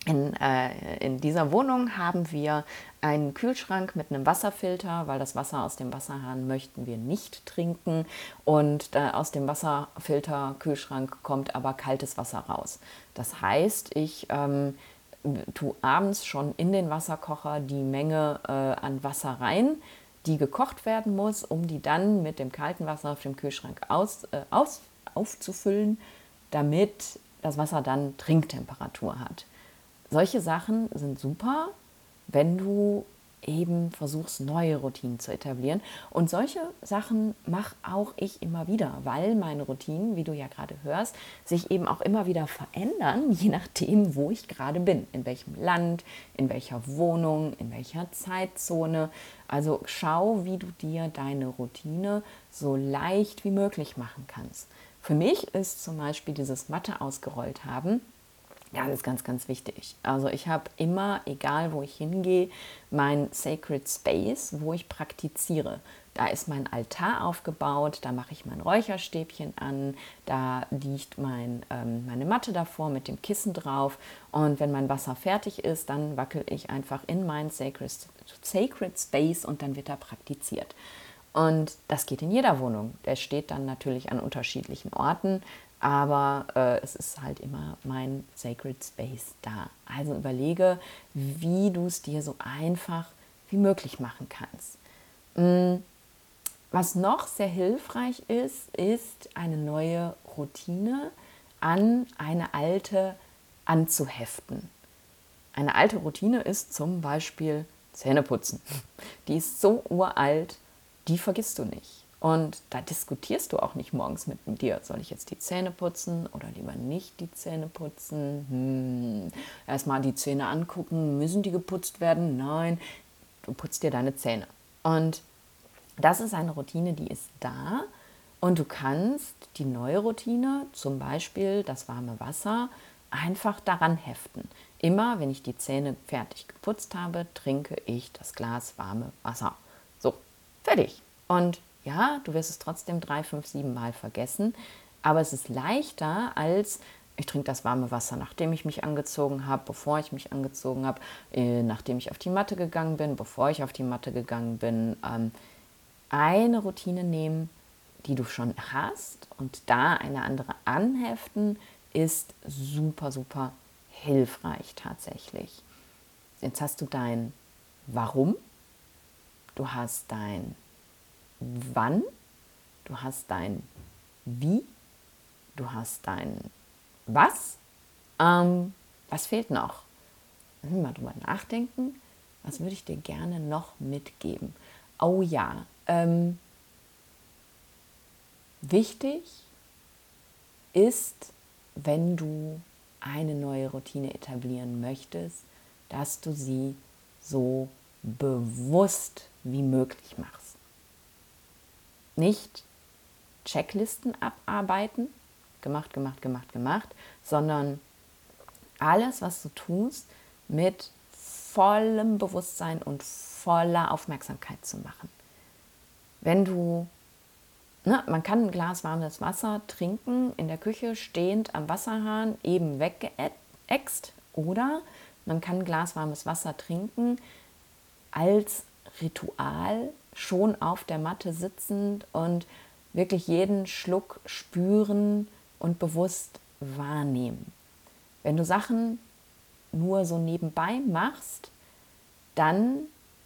in, 0.05 0.35
äh, 0.37 0.97
in 1.05 1.19
dieser 1.19 1.53
Wohnung 1.53 1.97
haben 1.99 2.31
wir 2.33 2.65
einen 3.01 3.35
Kühlschrank 3.35 3.95
mit 3.95 4.11
einem 4.11 4.25
Wasserfilter, 4.27 5.07
weil 5.07 5.19
das 5.19 5.37
Wasser 5.37 5.63
aus 5.63 5.77
dem 5.77 5.93
Wasserhahn 5.93 6.47
möchten 6.47 6.87
wir 6.87 6.97
nicht 6.97 7.45
trinken. 7.47 8.07
Und 8.45 8.95
äh, 8.95 9.11
aus 9.13 9.31
dem 9.31 9.47
Wasserfilter-Kühlschrank 9.47 11.19
kommt 11.23 11.55
aber 11.55 11.75
kaltes 11.75 12.17
Wasser 12.17 12.41
raus. 12.41 12.81
Das 13.15 13.43
heißt, 13.43 13.97
ich 13.97 14.27
ähm, 14.31 14.77
tue 15.55 15.75
abends 15.83 16.25
schon 16.25 16.55
in 16.57 16.73
den 16.73 16.91
Wasserkocher 16.91 17.61
die 17.61 17.83
Menge 17.83 18.41
äh, 18.49 18.53
an 18.53 19.03
Wasser 19.05 19.37
rein, 19.41 19.77
die 20.27 20.39
gekocht 20.39 20.87
werden 20.87 21.17
muss, 21.17 21.45
um 21.45 21.67
die 21.67 21.83
dann 21.83 22.23
mit 22.23 22.39
dem 22.39 22.53
kalten 22.53 22.87
Wasser 22.87 23.11
auf 23.13 23.23
dem 23.23 23.37
Kühlschrank 23.37 23.83
aus, 23.89 24.25
äh, 24.31 24.43
aus, 24.51 24.81
aufzufüllen, 25.15 25.99
damit 26.51 27.19
das 27.43 27.59
Wasser 27.59 27.83
dann 27.83 28.17
Trinktemperatur 28.17 29.19
hat. 29.21 29.45
Solche 30.11 30.41
Sachen 30.41 30.89
sind 30.95 31.19
super, 31.19 31.69
wenn 32.29 32.57
du 32.57 33.05
eben 33.43 33.91
versuchst, 33.91 34.41
neue 34.41 34.77
Routinen 34.77 35.19
zu 35.19 35.33
etablieren. 35.33 35.81
Und 36.11 36.31
solche 36.31 36.61
Sachen 36.83 37.35
mache 37.47 37.77
auch 37.83 38.13
ich 38.17 38.43
immer 38.43 38.67
wieder, 38.67 38.99
weil 39.05 39.35
meine 39.35 39.63
Routinen, 39.63 40.17
wie 40.17 40.25
du 40.25 40.33
ja 40.33 40.47
gerade 40.49 40.75
hörst, 40.83 41.15
sich 41.45 41.71
eben 41.71 41.87
auch 41.87 42.01
immer 42.01 42.27
wieder 42.27 42.47
verändern, 42.47 43.31
je 43.31 43.49
nachdem, 43.49 44.15
wo 44.15 44.31
ich 44.31 44.49
gerade 44.49 44.81
bin, 44.81 45.07
in 45.13 45.25
welchem 45.25 45.55
Land, 45.61 46.05
in 46.37 46.49
welcher 46.49 46.87
Wohnung, 46.87 47.55
in 47.59 47.71
welcher 47.71 48.11
Zeitzone. 48.13 49.11
Also 49.47 49.81
schau, 49.85 50.45
wie 50.45 50.59
du 50.59 50.67
dir 50.81 51.09
deine 51.09 51.47
Routine 51.47 52.23
so 52.51 52.77
leicht 52.77 53.45
wie 53.45 53.51
möglich 53.51 53.97
machen 53.97 54.25
kannst. 54.27 54.69
Für 55.01 55.15
mich 55.15 55.55
ist 55.55 55.83
zum 55.83 55.97
Beispiel 55.97 56.35
dieses 56.35 56.69
Matte 56.69 57.01
ausgerollt 57.01 57.65
haben 57.65 58.01
Ganz, 58.75 59.03
ganz, 59.03 59.25
ganz 59.25 59.49
wichtig. 59.49 59.97
Also 60.03 60.29
ich 60.29 60.47
habe 60.47 60.65
immer, 60.77 61.23
egal 61.25 61.73
wo 61.73 61.83
ich 61.83 61.95
hingehe, 61.95 62.51
mein 62.91 63.29
Sacred 63.33 63.89
Space, 63.89 64.57
wo 64.61 64.73
ich 64.73 64.89
praktiziere. 64.89 65.81
Da 66.15 66.27
ist 66.27 66.49
mein 66.49 66.67
Altar 66.73 67.25
aufgebaut, 67.25 67.99
da 68.03 68.11
mache 68.11 68.33
ich 68.33 68.45
mein 68.45 68.61
Räucherstäbchen 68.61 69.55
an, 69.57 69.95
da 70.27 70.67
liegt 70.71 71.17
mein, 71.17 71.65
ähm, 71.71 72.07
meine 72.07 72.25
Matte 72.25 72.53
davor 72.53 72.91
mit 72.91 73.07
dem 73.07 73.23
Kissen 73.23 73.53
drauf 73.53 73.99
und 74.33 74.59
wenn 74.59 74.73
mein 74.73 74.89
Wasser 74.89 75.15
fertig 75.15 75.65
ist, 75.65 75.89
dann 75.89 76.17
wackel 76.17 76.45
ich 76.49 76.71
einfach 76.71 77.05
in 77.07 77.25
mein 77.25 77.51
Sacred, 77.51 77.93
Sacred 78.43 78.99
Space 78.99 79.45
und 79.45 79.63
dann 79.63 79.77
wird 79.77 79.89
da 79.89 79.97
praktiziert. 79.97 80.75
Und 81.33 81.77
das 81.87 82.07
geht 82.07 82.23
in 82.23 82.33
jeder 82.33 82.59
Wohnung. 82.59 82.95
Der 83.05 83.15
steht 83.15 83.53
dann 83.53 83.65
natürlich 83.65 84.11
an 84.11 84.19
unterschiedlichen 84.19 84.93
Orten. 84.93 85.43
Aber 85.81 86.47
äh, 86.55 86.81
es 86.83 86.97
ist 86.97 87.23
halt 87.23 87.41
immer 87.41 87.77
mein 87.85 88.27
Sacred 88.35 88.83
Space 88.83 89.35
da. 89.43 89.71
Also 89.87 90.15
überlege, 90.15 90.79
wie 91.15 91.71
du 91.71 91.87
es 91.87 92.03
dir 92.03 92.23
so 92.23 92.35
einfach 92.39 93.07
wie 93.51 93.57
möglich 93.57 94.01
machen 94.01 94.29
kannst. 94.29 94.77
Mm, 95.37 95.83
was 96.71 96.95
noch 96.95 97.27
sehr 97.27 97.47
hilfreich 97.47 98.23
ist, 98.29 98.75
ist 98.77 99.31
eine 99.35 99.57
neue 99.57 100.15
Routine 100.37 101.11
an 101.61 102.07
eine 102.19 102.53
alte 102.55 103.15
anzuheften. 103.65 104.69
Eine 105.53 105.75
alte 105.75 105.97
Routine 105.97 106.43
ist 106.43 106.75
zum 106.75 107.01
Beispiel 107.01 107.65
Zähneputzen. 107.93 108.61
Die 109.29 109.37
ist 109.37 109.61
so 109.61 109.83
uralt, 109.89 110.57
die 111.09 111.19
vergisst 111.19 111.59
du 111.59 111.65
nicht. 111.65 112.05
Und 112.21 112.59
da 112.71 112.81
diskutierst 112.81 113.53
du 113.53 113.59
auch 113.59 113.77
nicht 113.77 113.93
morgens 113.93 114.27
mit 114.27 114.39
dir, 114.61 114.81
soll 114.83 115.01
ich 115.01 115.11
jetzt 115.11 115.31
die 115.31 115.39
Zähne 115.39 115.71
putzen 115.71 116.27
oder 116.33 116.49
lieber 116.55 116.73
nicht 116.73 117.21
die 117.21 117.31
Zähne 117.31 117.69
putzen? 117.69 118.47
Hm. 118.51 119.41
Erstmal 119.69 120.01
die 120.01 120.15
Zähne 120.15 120.49
angucken, 120.49 121.19
müssen 121.19 121.43
die 121.43 121.53
geputzt 121.53 122.01
werden? 122.01 122.37
Nein, 122.37 122.81
du 123.43 123.53
putzt 123.53 123.85
dir 123.85 123.93
deine 123.93 124.17
Zähne. 124.17 124.49
Und 124.83 125.23
das 125.97 126.21
ist 126.21 126.35
eine 126.35 126.53
Routine, 126.53 126.93
die 126.93 127.07
ist 127.07 127.29
da 127.39 127.85
und 128.41 128.59
du 128.59 128.65
kannst 128.65 129.35
die 129.57 129.65
neue 129.65 129.99
Routine, 129.99 130.67
zum 130.73 130.99
Beispiel 130.99 131.63
das 131.63 131.89
warme 131.89 132.19
Wasser, 132.21 132.69
einfach 133.11 133.61
daran 133.61 133.97
heften. 133.97 134.49
Immer, 134.79 135.19
wenn 135.19 135.31
ich 135.31 135.43
die 135.43 135.57
Zähne 135.57 135.97
fertig 136.07 136.47
geputzt 136.47 136.95
habe, 136.95 137.27
trinke 137.35 137.77
ich 137.87 138.13
das 138.13 138.33
Glas 138.35 138.75
warme 138.77 139.13
Wasser. 139.23 139.57
So, 139.99 140.15
fertig. 140.63 141.03
Und 141.27 141.61
ja, 141.85 142.21
du 142.25 142.35
wirst 142.35 142.51
es 142.51 142.59
trotzdem 142.59 143.01
drei, 143.01 143.23
fünf, 143.23 143.47
sieben 143.47 143.75
Mal 143.75 143.93
vergessen, 143.93 144.55
aber 145.03 145.21
es 145.21 145.33
ist 145.33 145.49
leichter 145.49 146.33
als 146.37 146.81
ich 147.19 147.27
trinke 147.27 147.47
das 147.47 147.65
warme 147.65 147.91
Wasser, 147.91 148.17
nachdem 148.17 148.53
ich 148.53 148.65
mich 148.65 148.85
angezogen 148.85 149.47
habe, 149.47 149.65
bevor 149.67 149.99
ich 149.99 150.13
mich 150.13 150.33
angezogen 150.33 150.87
habe, 150.87 151.01
äh, 151.33 151.63
nachdem 151.65 151.99
ich 151.99 152.13
auf 152.13 152.19
die 152.19 152.31
Matte 152.31 152.55
gegangen 152.55 152.97
bin, 152.97 153.17
bevor 153.17 153.51
ich 153.51 153.65
auf 153.65 153.73
die 153.73 153.83
Matte 153.83 154.13
gegangen 154.13 154.59
bin. 154.59 154.97
Ähm, 155.05 155.33
eine 156.11 156.61
Routine 156.61 157.03
nehmen, 157.03 157.51
die 158.07 158.15
du 158.15 158.23
schon 158.25 158.55
hast 158.73 159.27
und 159.37 159.63
da 159.67 159.95
eine 159.95 160.23
andere 160.23 160.55
anheften, 160.65 161.59
ist 161.93 162.35
super, 162.47 163.11
super 163.11 163.53
hilfreich 163.91 164.75
tatsächlich. 164.77 165.63
Jetzt 166.41 166.61
hast 166.61 166.81
du 166.81 166.87
dein 166.87 167.33
Warum, 167.89 168.37
du 169.57 169.73
hast 169.73 170.05
dein 170.13 170.55
Wann, 171.41 172.03
du 172.85 172.97
hast 173.01 173.31
dein 173.31 173.63
Wie, 174.25 174.65
du 175.57 175.73
hast 175.73 176.07
dein 176.07 176.39
Was. 177.07 177.57
Ähm, 178.19 178.75
was 179.09 179.27
fehlt 179.27 179.51
noch? 179.51 179.83
Mal 180.63 180.93
drüber 180.93 181.15
nachdenken. 181.27 182.01
Was 182.43 182.61
würde 182.61 182.73
ich 182.73 182.85
dir 182.85 182.97
gerne 182.97 183.41
noch 183.41 183.79
mitgeben? 183.79 184.55
Oh 184.99 185.23
ja, 185.23 185.67
ähm, 185.87 186.39
wichtig 188.61 189.23
ist, 190.73 191.33
wenn 191.75 192.17
du 192.17 192.61
eine 193.01 193.35
neue 193.35 193.71
Routine 193.71 194.13
etablieren 194.13 194.81
möchtest, 194.81 195.45
dass 195.89 196.21
du 196.21 196.33
sie 196.33 196.75
so 197.21 197.69
bewusst 198.03 199.29
wie 199.45 199.63
möglich 199.63 200.19
machst. 200.19 200.38
Nicht 202.19 202.65
Checklisten 203.45 204.13
abarbeiten, 204.21 205.07
gemacht, 205.63 205.93
gemacht, 205.93 206.21
gemacht, 206.21 206.53
gemacht, 206.53 206.89
sondern 207.23 207.81
alles, 208.81 209.23
was 209.23 209.43
du 209.43 209.49
tust, 209.51 210.07
mit 210.49 210.91
vollem 211.13 212.19
Bewusstsein 212.19 212.83
und 212.83 213.05
voller 213.05 213.93
Aufmerksamkeit 213.93 214.65
zu 214.67 214.79
machen. 214.79 215.09
Wenn 216.21 216.45
du, 216.45 216.89
ne, 217.85 218.03
man 218.09 218.25
kann 218.25 218.47
ein 218.47 218.51
Glas 218.51 218.83
warmes 218.83 219.21
Wasser 219.21 219.61
trinken, 219.69 220.33
in 220.37 220.49
der 220.49 220.59
Küche 220.59 220.97
stehend 220.97 221.55
am 221.55 221.69
Wasserhahn 221.69 222.37
eben 222.43 222.81
weggeäxt 222.81 224.13
oder 224.33 224.83
man 225.25 225.41
kann 225.41 225.61
ein 225.61 225.65
Glas 225.65 225.95
warmes 225.95 226.27
Wasser 226.27 226.57
trinken 226.57 227.21
als 228.11 228.65
Ritual 229.01 229.91
schon 230.19 230.61
auf 230.61 230.83
der 230.83 230.99
Matte 230.99 231.33
sitzend 231.33 232.05
und 232.13 232.47
wirklich 232.93 233.29
jeden 233.29 233.69
Schluck 233.69 234.19
spüren 234.27 235.29
und 235.61 235.79
bewusst 235.79 236.41
wahrnehmen. 236.59 237.53
Wenn 238.25 238.37
du 238.37 238.45
Sachen 238.45 238.99
nur 239.71 240.05
so 240.05 240.19
nebenbei 240.19 240.81
machst, 240.81 241.53
dann 242.35 242.81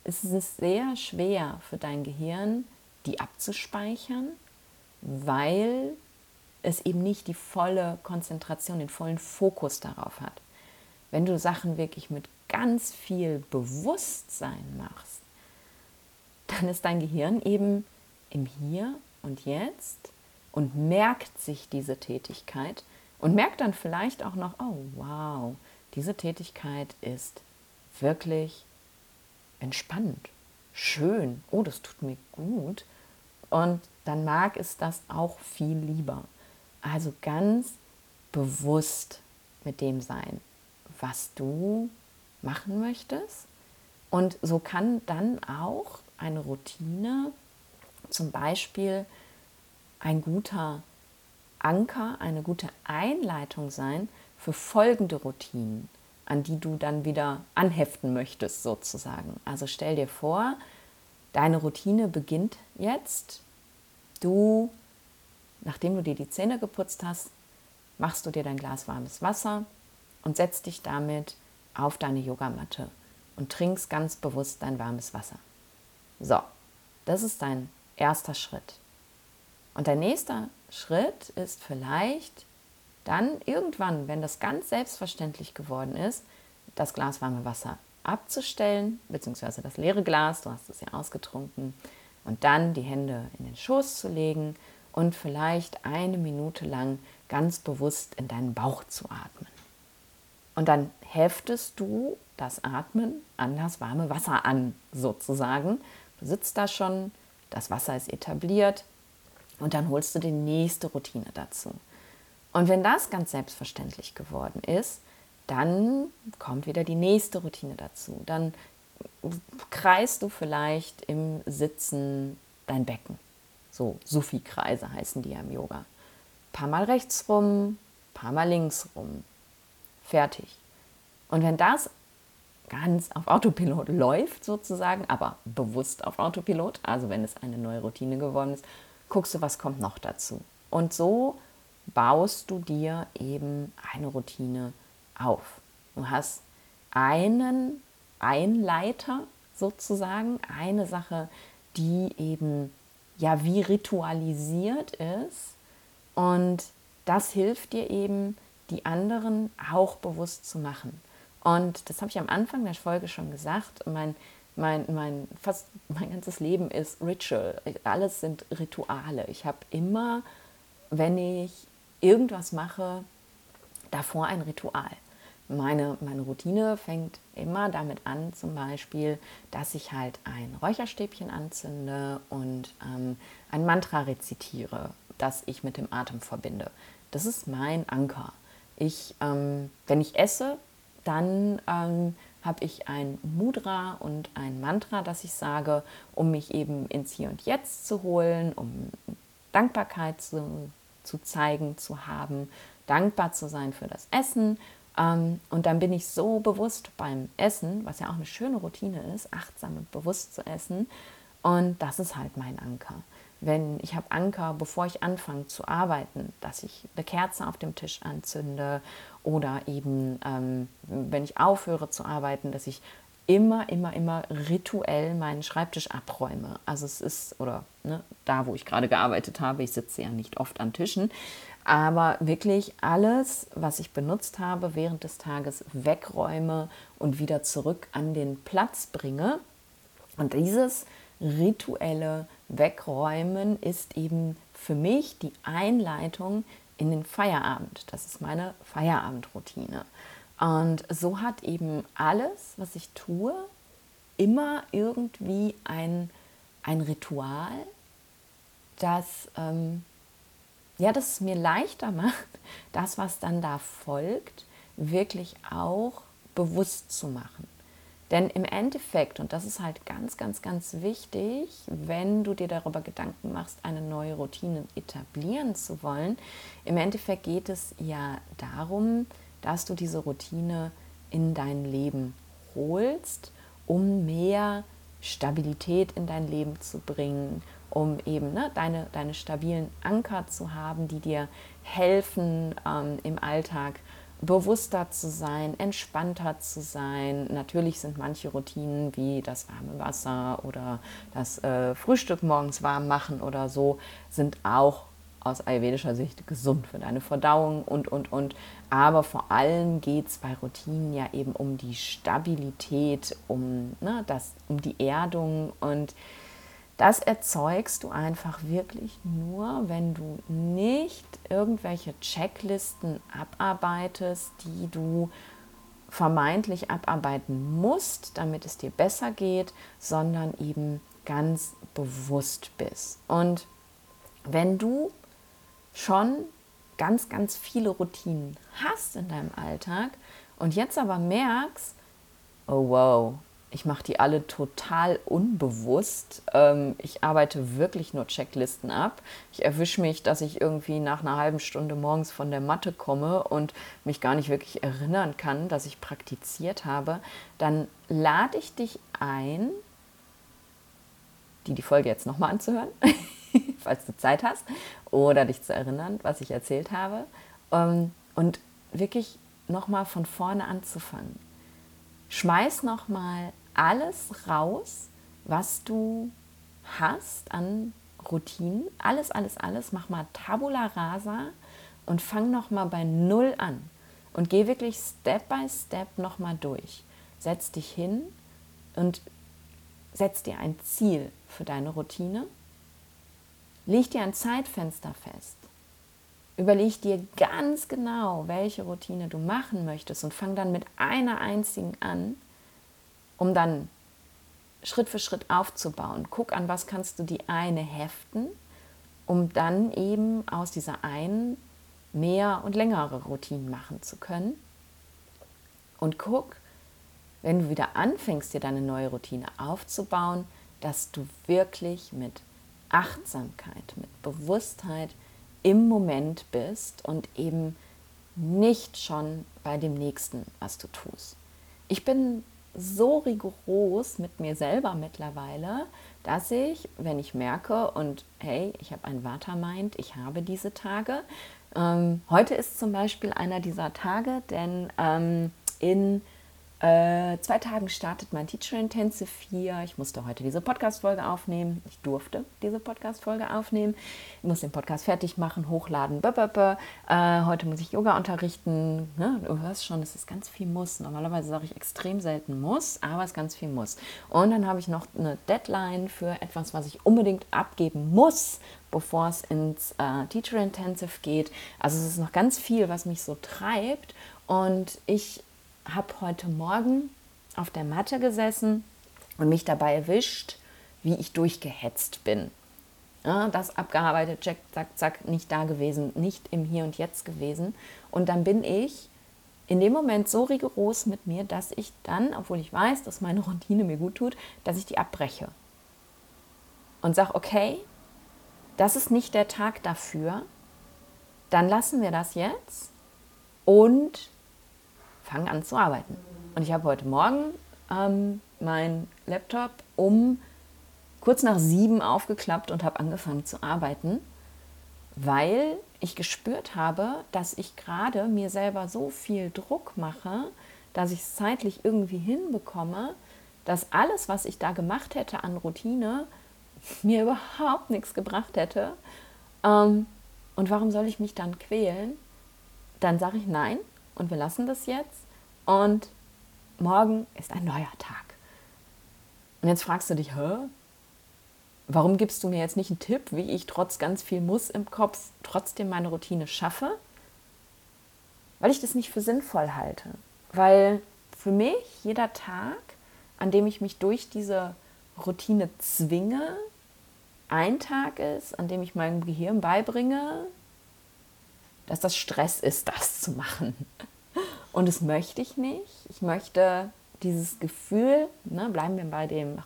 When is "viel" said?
12.92-13.42, 35.38-35.76, 460.28-460.46, 463.34-463.48, 472.38-472.68, 518.88-519.30, 544.02-544.20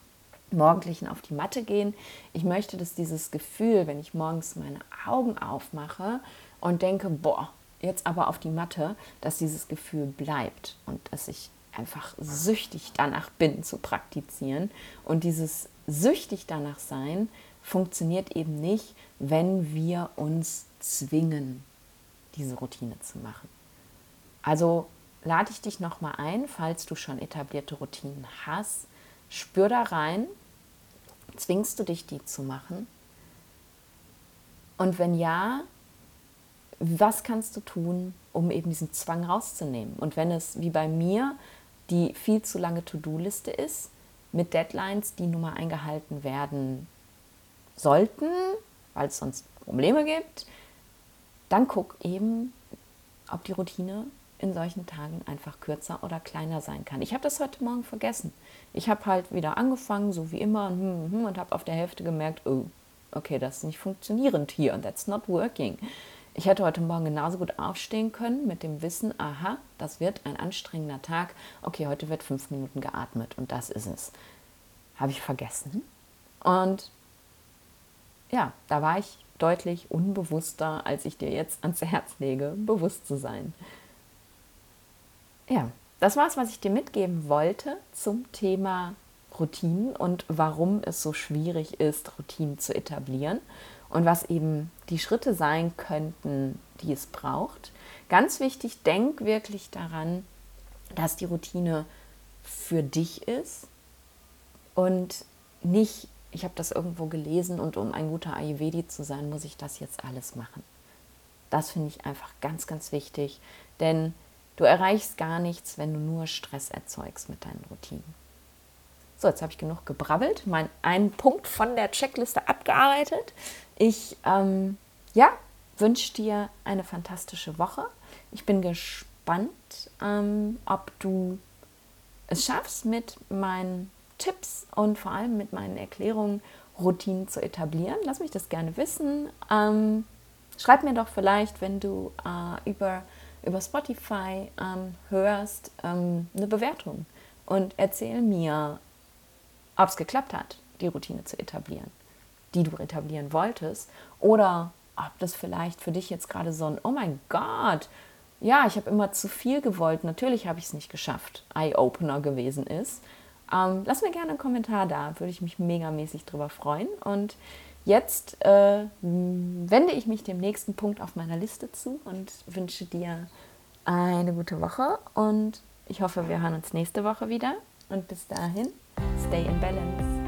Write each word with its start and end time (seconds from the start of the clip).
morgendlichen 0.51 1.07
auf 1.09 1.23
die 1.23 1.35
Matte 1.35 1.63
gehen. 1.63 1.95
Ich 2.33 2.45
möchte, 2.45 2.77
dass 2.77 2.95
dieses 2.95 3.31
Gefühl, 3.31 3.87
wenn 3.87 4.01
ich 4.01 4.15
morgens 4.15 4.57
meine 4.57 4.81
Augen 5.07 5.39
aufmache 5.39 6.21
und 6.61 6.83
denke, 6.83 7.09
boah, 7.11 7.51
jetzt 7.81 8.07
aber 8.07 8.29
auf 8.29 8.39
die 8.39 8.51
Matte, 8.51 8.97
dass 9.21 9.39
dieses 9.39 9.69
Gefühl 9.69 10.07
bleibt 10.07 10.77
und 10.87 11.01
dass 11.11 11.29
ich 11.29 11.51
einfach 11.77 12.15
süchtig 12.19 12.93
danach 12.97 13.31
bin 13.31 13.63
zu 13.63 13.79
praktizieren. 13.79 14.71
Und 15.05 15.25
dieses 15.25 15.69
süchtig 15.87 16.47
danach 16.47 16.79
sein 16.79 17.29
funktioniert 17.63 18.35
eben 18.35 18.61
nicht, 18.61 18.95
wenn 19.19 19.75
wir 19.75 20.11
uns 20.17 20.67
zwingen, 20.81 21.65
diese 22.37 22.57
Routine 22.57 22.99
zu 23.01 23.19
machen. 23.19 23.49
Also 24.43 24.87
lade 25.25 25.51
ich 25.51 25.61
dich 25.61 25.81
nochmal 25.81 26.15
ein, 26.19 26.47
falls 26.49 26.87
du 26.87 26.95
schon 26.95 27.19
etablierte 27.19 27.75
Routinen 27.75 28.27
hast, 28.45 28.87
spür 29.29 29.69
da 29.69 29.83
rein, 29.83 30.27
zwingst 31.37 31.79
du 31.79 31.85
dich, 31.85 32.07
die 32.07 32.25
zu 32.25 32.43
machen? 32.43 32.87
Und 34.79 34.99
wenn 34.99 35.19
ja, 35.19 35.63
was 36.79 37.23
kannst 37.23 37.57
du 37.57 37.61
tun, 37.61 38.15
um 38.33 38.51
eben 38.51 38.71
diesen 38.71 38.93
Zwang 38.93 39.25
rauszunehmen? 39.25 39.95
Und 39.97 40.17
wenn 40.17 40.31
es 40.31 40.61
wie 40.61 40.71
bei 40.71 40.89
mir 40.89 41.35
die 41.91 42.15
viel 42.15 42.43
zu 42.43 42.59
lange 42.59 42.85
To-Do-Liste 42.85 43.51
ist, 43.51 43.91
mit 44.33 44.53
Deadlines, 44.53 45.15
die 45.15 45.27
nun 45.27 45.41
mal 45.41 45.55
eingehalten 45.55 46.25
werden 46.25 46.87
sollten, 47.77 48.29
weil 48.95 49.09
es 49.09 49.19
sonst 49.19 49.45
Probleme 49.61 50.05
gibt, 50.05 50.47
dann 51.49 51.69
guck 51.69 51.97
eben, 52.03 52.53
ob 53.31 53.45
die 53.45 53.53
Routine 53.53 54.07
in 54.39 54.53
solchen 54.53 54.87
Tagen 54.87 55.23
einfach 55.27 55.61
kürzer 55.61 55.99
oder 56.03 56.21
kleiner 56.21 56.61
sein 56.61 56.85
kann. 56.85 57.01
Ich 57.01 57.13
habe 57.13 57.23
das 57.23 57.41
heute 57.41 57.65
Morgen 57.65 57.85
vergessen. 57.85 58.33
Ich 58.73 58.89
habe 58.89 59.07
halt 59.07 59.33
wieder 59.33 59.57
angefangen, 59.57 60.13
so 60.13 60.31
wie 60.31 60.41
immer, 60.41 60.67
und, 60.69 60.81
hm, 60.81 61.13
hm, 61.13 61.25
und 61.25 61.39
habe 61.39 61.55
auf 61.55 61.65
der 61.65 61.75
Hälfte 61.75 62.05
gemerkt, 62.05 62.43
oh, 62.45 62.67
okay, 63.13 63.39
das 63.39 63.59
ist 63.59 63.65
nicht 63.65 63.79
funktionierend 63.79 64.51
hier, 64.51 64.81
that's 64.81 65.07
not 65.07 65.29
working. 65.29 65.79
Ich 66.35 66.45
hätte 66.45 66.65
heute 66.65 66.83
Morgen 66.83 67.07
genauso 67.07 67.39
gut 67.39 67.59
aufstehen 67.59 68.13
können 68.13 68.47
mit 68.47 68.63
dem 68.63 68.83
Wissen, 68.83 69.19
aha, 69.19 69.57
das 69.79 70.01
wird 70.01 70.21
ein 70.25 70.37
anstrengender 70.37 71.01
Tag. 71.01 71.35
Okay, 71.63 71.87
heute 71.87 72.11
wird 72.11 72.23
fünf 72.23 72.51
Minuten 72.51 72.83
geatmet 72.83 73.39
und 73.39 73.53
das 73.53 73.71
ist 73.71 73.87
es. 73.87 74.13
Habe 74.97 75.13
ich 75.13 75.23
vergessen. 75.23 75.83
Und 76.41 76.91
ja, 78.31 78.53
da 78.69 78.83
war 78.83 78.99
ich 78.99 79.17
deutlich 79.39 79.91
unbewusster, 79.91 80.87
als 80.87 81.05
ich 81.05 81.17
dir 81.19 81.31
jetzt 81.31 81.63
ans 81.63 81.83
Herz 81.83 82.13
lege, 82.19 82.55
bewusst 82.57 83.07
zu 83.07 83.17
sein. 83.17 83.53
Ja, 85.49 85.71
das 86.01 86.17
war 86.17 86.27
es, 86.27 86.37
was 86.37 86.51
ich 86.51 86.61
dir 86.61 86.71
mitgeben 86.71 87.29
wollte 87.29 87.77
zum 87.93 88.31
Thema 88.33 88.95
Routinen 89.39 89.95
und 89.95 90.25
warum 90.29 90.81
es 90.85 91.03
so 91.03 91.13
schwierig 91.13 91.81
ist, 91.81 92.19
Routinen 92.19 92.59
zu 92.59 92.75
etablieren 92.75 93.41
und 93.89 94.05
was 94.05 94.25
eben 94.25 94.71
die 94.89 94.99
Schritte 94.99 95.35
sein 95.35 95.77
könnten, 95.77 96.59
die 96.83 96.93
es 96.93 97.07
braucht. 97.07 97.73
Ganz 98.09 98.41
wichtig, 98.41 98.83
denk 98.83 99.25
wirklich 99.25 99.71
daran, 99.71 100.25
dass 100.95 101.17
die 101.17 101.25
Routine 101.25 101.85
für 102.43 102.83
dich 102.83 103.27
ist 103.29 103.67
und 104.75 105.25
nicht, 105.63 106.09
ich 106.37 106.45
habe 106.45 106.55
das 106.55 106.71
irgendwo 106.71 107.07
gelesen 107.07 107.59
und 107.59 107.79
um 107.79 107.93
ein 107.93 108.11
guter 108.11 108.37
Ayurvedi 108.37 108.87
zu 108.87 109.05
sein, 109.05 109.31
muss 109.31 109.45
ich 109.45 109.57
das 109.57 109.81
jetzt 109.81 110.05
alles 110.05 110.37
machen. 110.37 110.63
Das 111.49 111.71
finde 111.71 111.89
ich 111.89 112.05
einfach 112.05 112.29
ganz, 112.43 112.67
ganz 112.67 112.93
wichtig, 112.93 113.41
denn 113.81 114.13
du 114.57 114.65
erreichst 114.65 115.17
gar 115.17 115.39
nichts, 115.39 115.79
wenn 115.79 115.95
du 115.95 115.99
nur 115.99 116.27
Stress 116.27 116.69
erzeugst 116.69 117.31
mit 117.31 117.43
deinen 117.47 117.65
Routinen. 117.71 118.05
So, 119.17 119.29
jetzt 119.29 119.41
habe 119.41 119.51
ich 119.51 119.57
genug 119.57 119.87
gebrabbelt, 119.87 120.47
mein 120.47 120.69
einen 120.83 121.11
Punkt 121.11 121.47
von 121.47 121.75
der 121.75 121.91
Checkliste 121.91 122.47
abgearbeitet. 122.47 123.33
Ich 123.77 124.19
ähm, 124.27 124.77
ja, 125.15 125.31
wünsche 125.79 126.13
dir 126.13 126.51
eine 126.65 126.85
fantastische 126.85 127.59
Woche. 127.59 127.87
Ich 128.31 128.45
bin 128.45 128.61
gespannt, 128.61 129.51
ähm, 130.03 130.59
ob 130.67 130.93
du 130.99 131.39
es 132.27 132.45
schaffst, 132.45 132.85
mit 132.85 133.17
meinen 133.31 133.91
Tipps 134.19 134.67
und 134.75 134.99
vor 134.99 135.13
allem 135.13 135.37
mit 135.37 135.53
meinen 135.53 135.77
Erklärungen 135.77 136.43
Routinen 136.79 137.29
zu 137.29 137.43
etablieren. 137.43 137.97
Lass 138.05 138.21
mich 138.21 138.31
das 138.31 138.49
gerne 138.49 138.77
wissen. 138.77 139.31
Ähm, 139.51 140.05
schreib 140.59 140.83
mir 140.83 140.95
doch 140.95 141.09
vielleicht, 141.09 141.61
wenn 141.61 141.81
du 141.81 142.13
äh, 142.25 142.71
über, 142.71 143.03
über 143.43 143.61
Spotify 143.61 144.51
ähm, 144.61 144.95
hörst, 145.09 145.71
ähm, 145.83 146.29
eine 146.37 146.47
Bewertung 146.47 147.07
und 147.47 147.75
erzähl 147.77 148.21
mir, 148.21 148.79
ob 149.77 149.89
es 149.89 149.97
geklappt 149.97 150.35
hat, 150.35 150.59
die 150.81 150.89
Routine 150.89 151.25
zu 151.25 151.39
etablieren, 151.39 151.91
die 152.55 152.63
du 152.63 152.77
etablieren 152.77 153.33
wolltest, 153.33 153.91
oder 154.21 154.73
ob 154.97 155.19
das 155.19 155.35
vielleicht 155.35 155.81
für 155.81 155.93
dich 155.93 156.11
jetzt 156.11 156.29
gerade 156.29 156.53
so 156.53 156.67
ein, 156.67 156.81
oh 156.83 156.91
mein 156.91 157.21
Gott, 157.29 157.89
ja, 158.41 158.67
ich 158.67 158.77
habe 158.77 158.91
immer 158.91 159.13
zu 159.13 159.29
viel 159.29 159.61
gewollt, 159.61 160.05
natürlich 160.05 160.47
habe 160.47 160.59
ich 160.59 160.67
es 160.67 160.73
nicht 160.75 160.91
geschafft, 160.91 161.45
Eye-Opener 161.55 162.21
gewesen 162.21 162.67
ist. 162.67 163.03
Ähm, 163.53 163.83
lass 163.85 164.03
mir 164.03 164.11
gerne 164.11 164.31
einen 164.31 164.39
Kommentar 164.39 164.87
da, 164.87 165.15
würde 165.19 165.31
ich 165.31 165.43
mich 165.43 165.59
megamäßig 165.59 166.25
drüber 166.25 166.49
freuen. 166.49 166.89
Und 167.05 167.37
jetzt 167.85 168.45
äh, 168.45 168.85
wende 169.01 169.93
ich 169.93 170.07
mich 170.07 170.25
dem 170.25 170.39
nächsten 170.39 170.75
Punkt 170.75 171.01
auf 171.01 171.17
meiner 171.17 171.37
Liste 171.37 171.71
zu 171.73 172.01
und 172.05 172.33
wünsche 172.47 172.85
dir 172.85 173.29
eine 173.85 174.33
gute 174.33 174.61
Woche 174.61 174.99
und 175.15 175.61
ich 175.87 176.03
hoffe, 176.03 176.29
wir 176.29 176.41
hören 176.43 176.55
uns 176.55 176.73
nächste 176.73 177.05
Woche 177.05 177.29
wieder. 177.29 177.55
Und 177.89 178.09
bis 178.09 178.27
dahin, 178.27 178.69
stay 179.29 179.47
in 179.47 179.61
balance. 179.61 180.26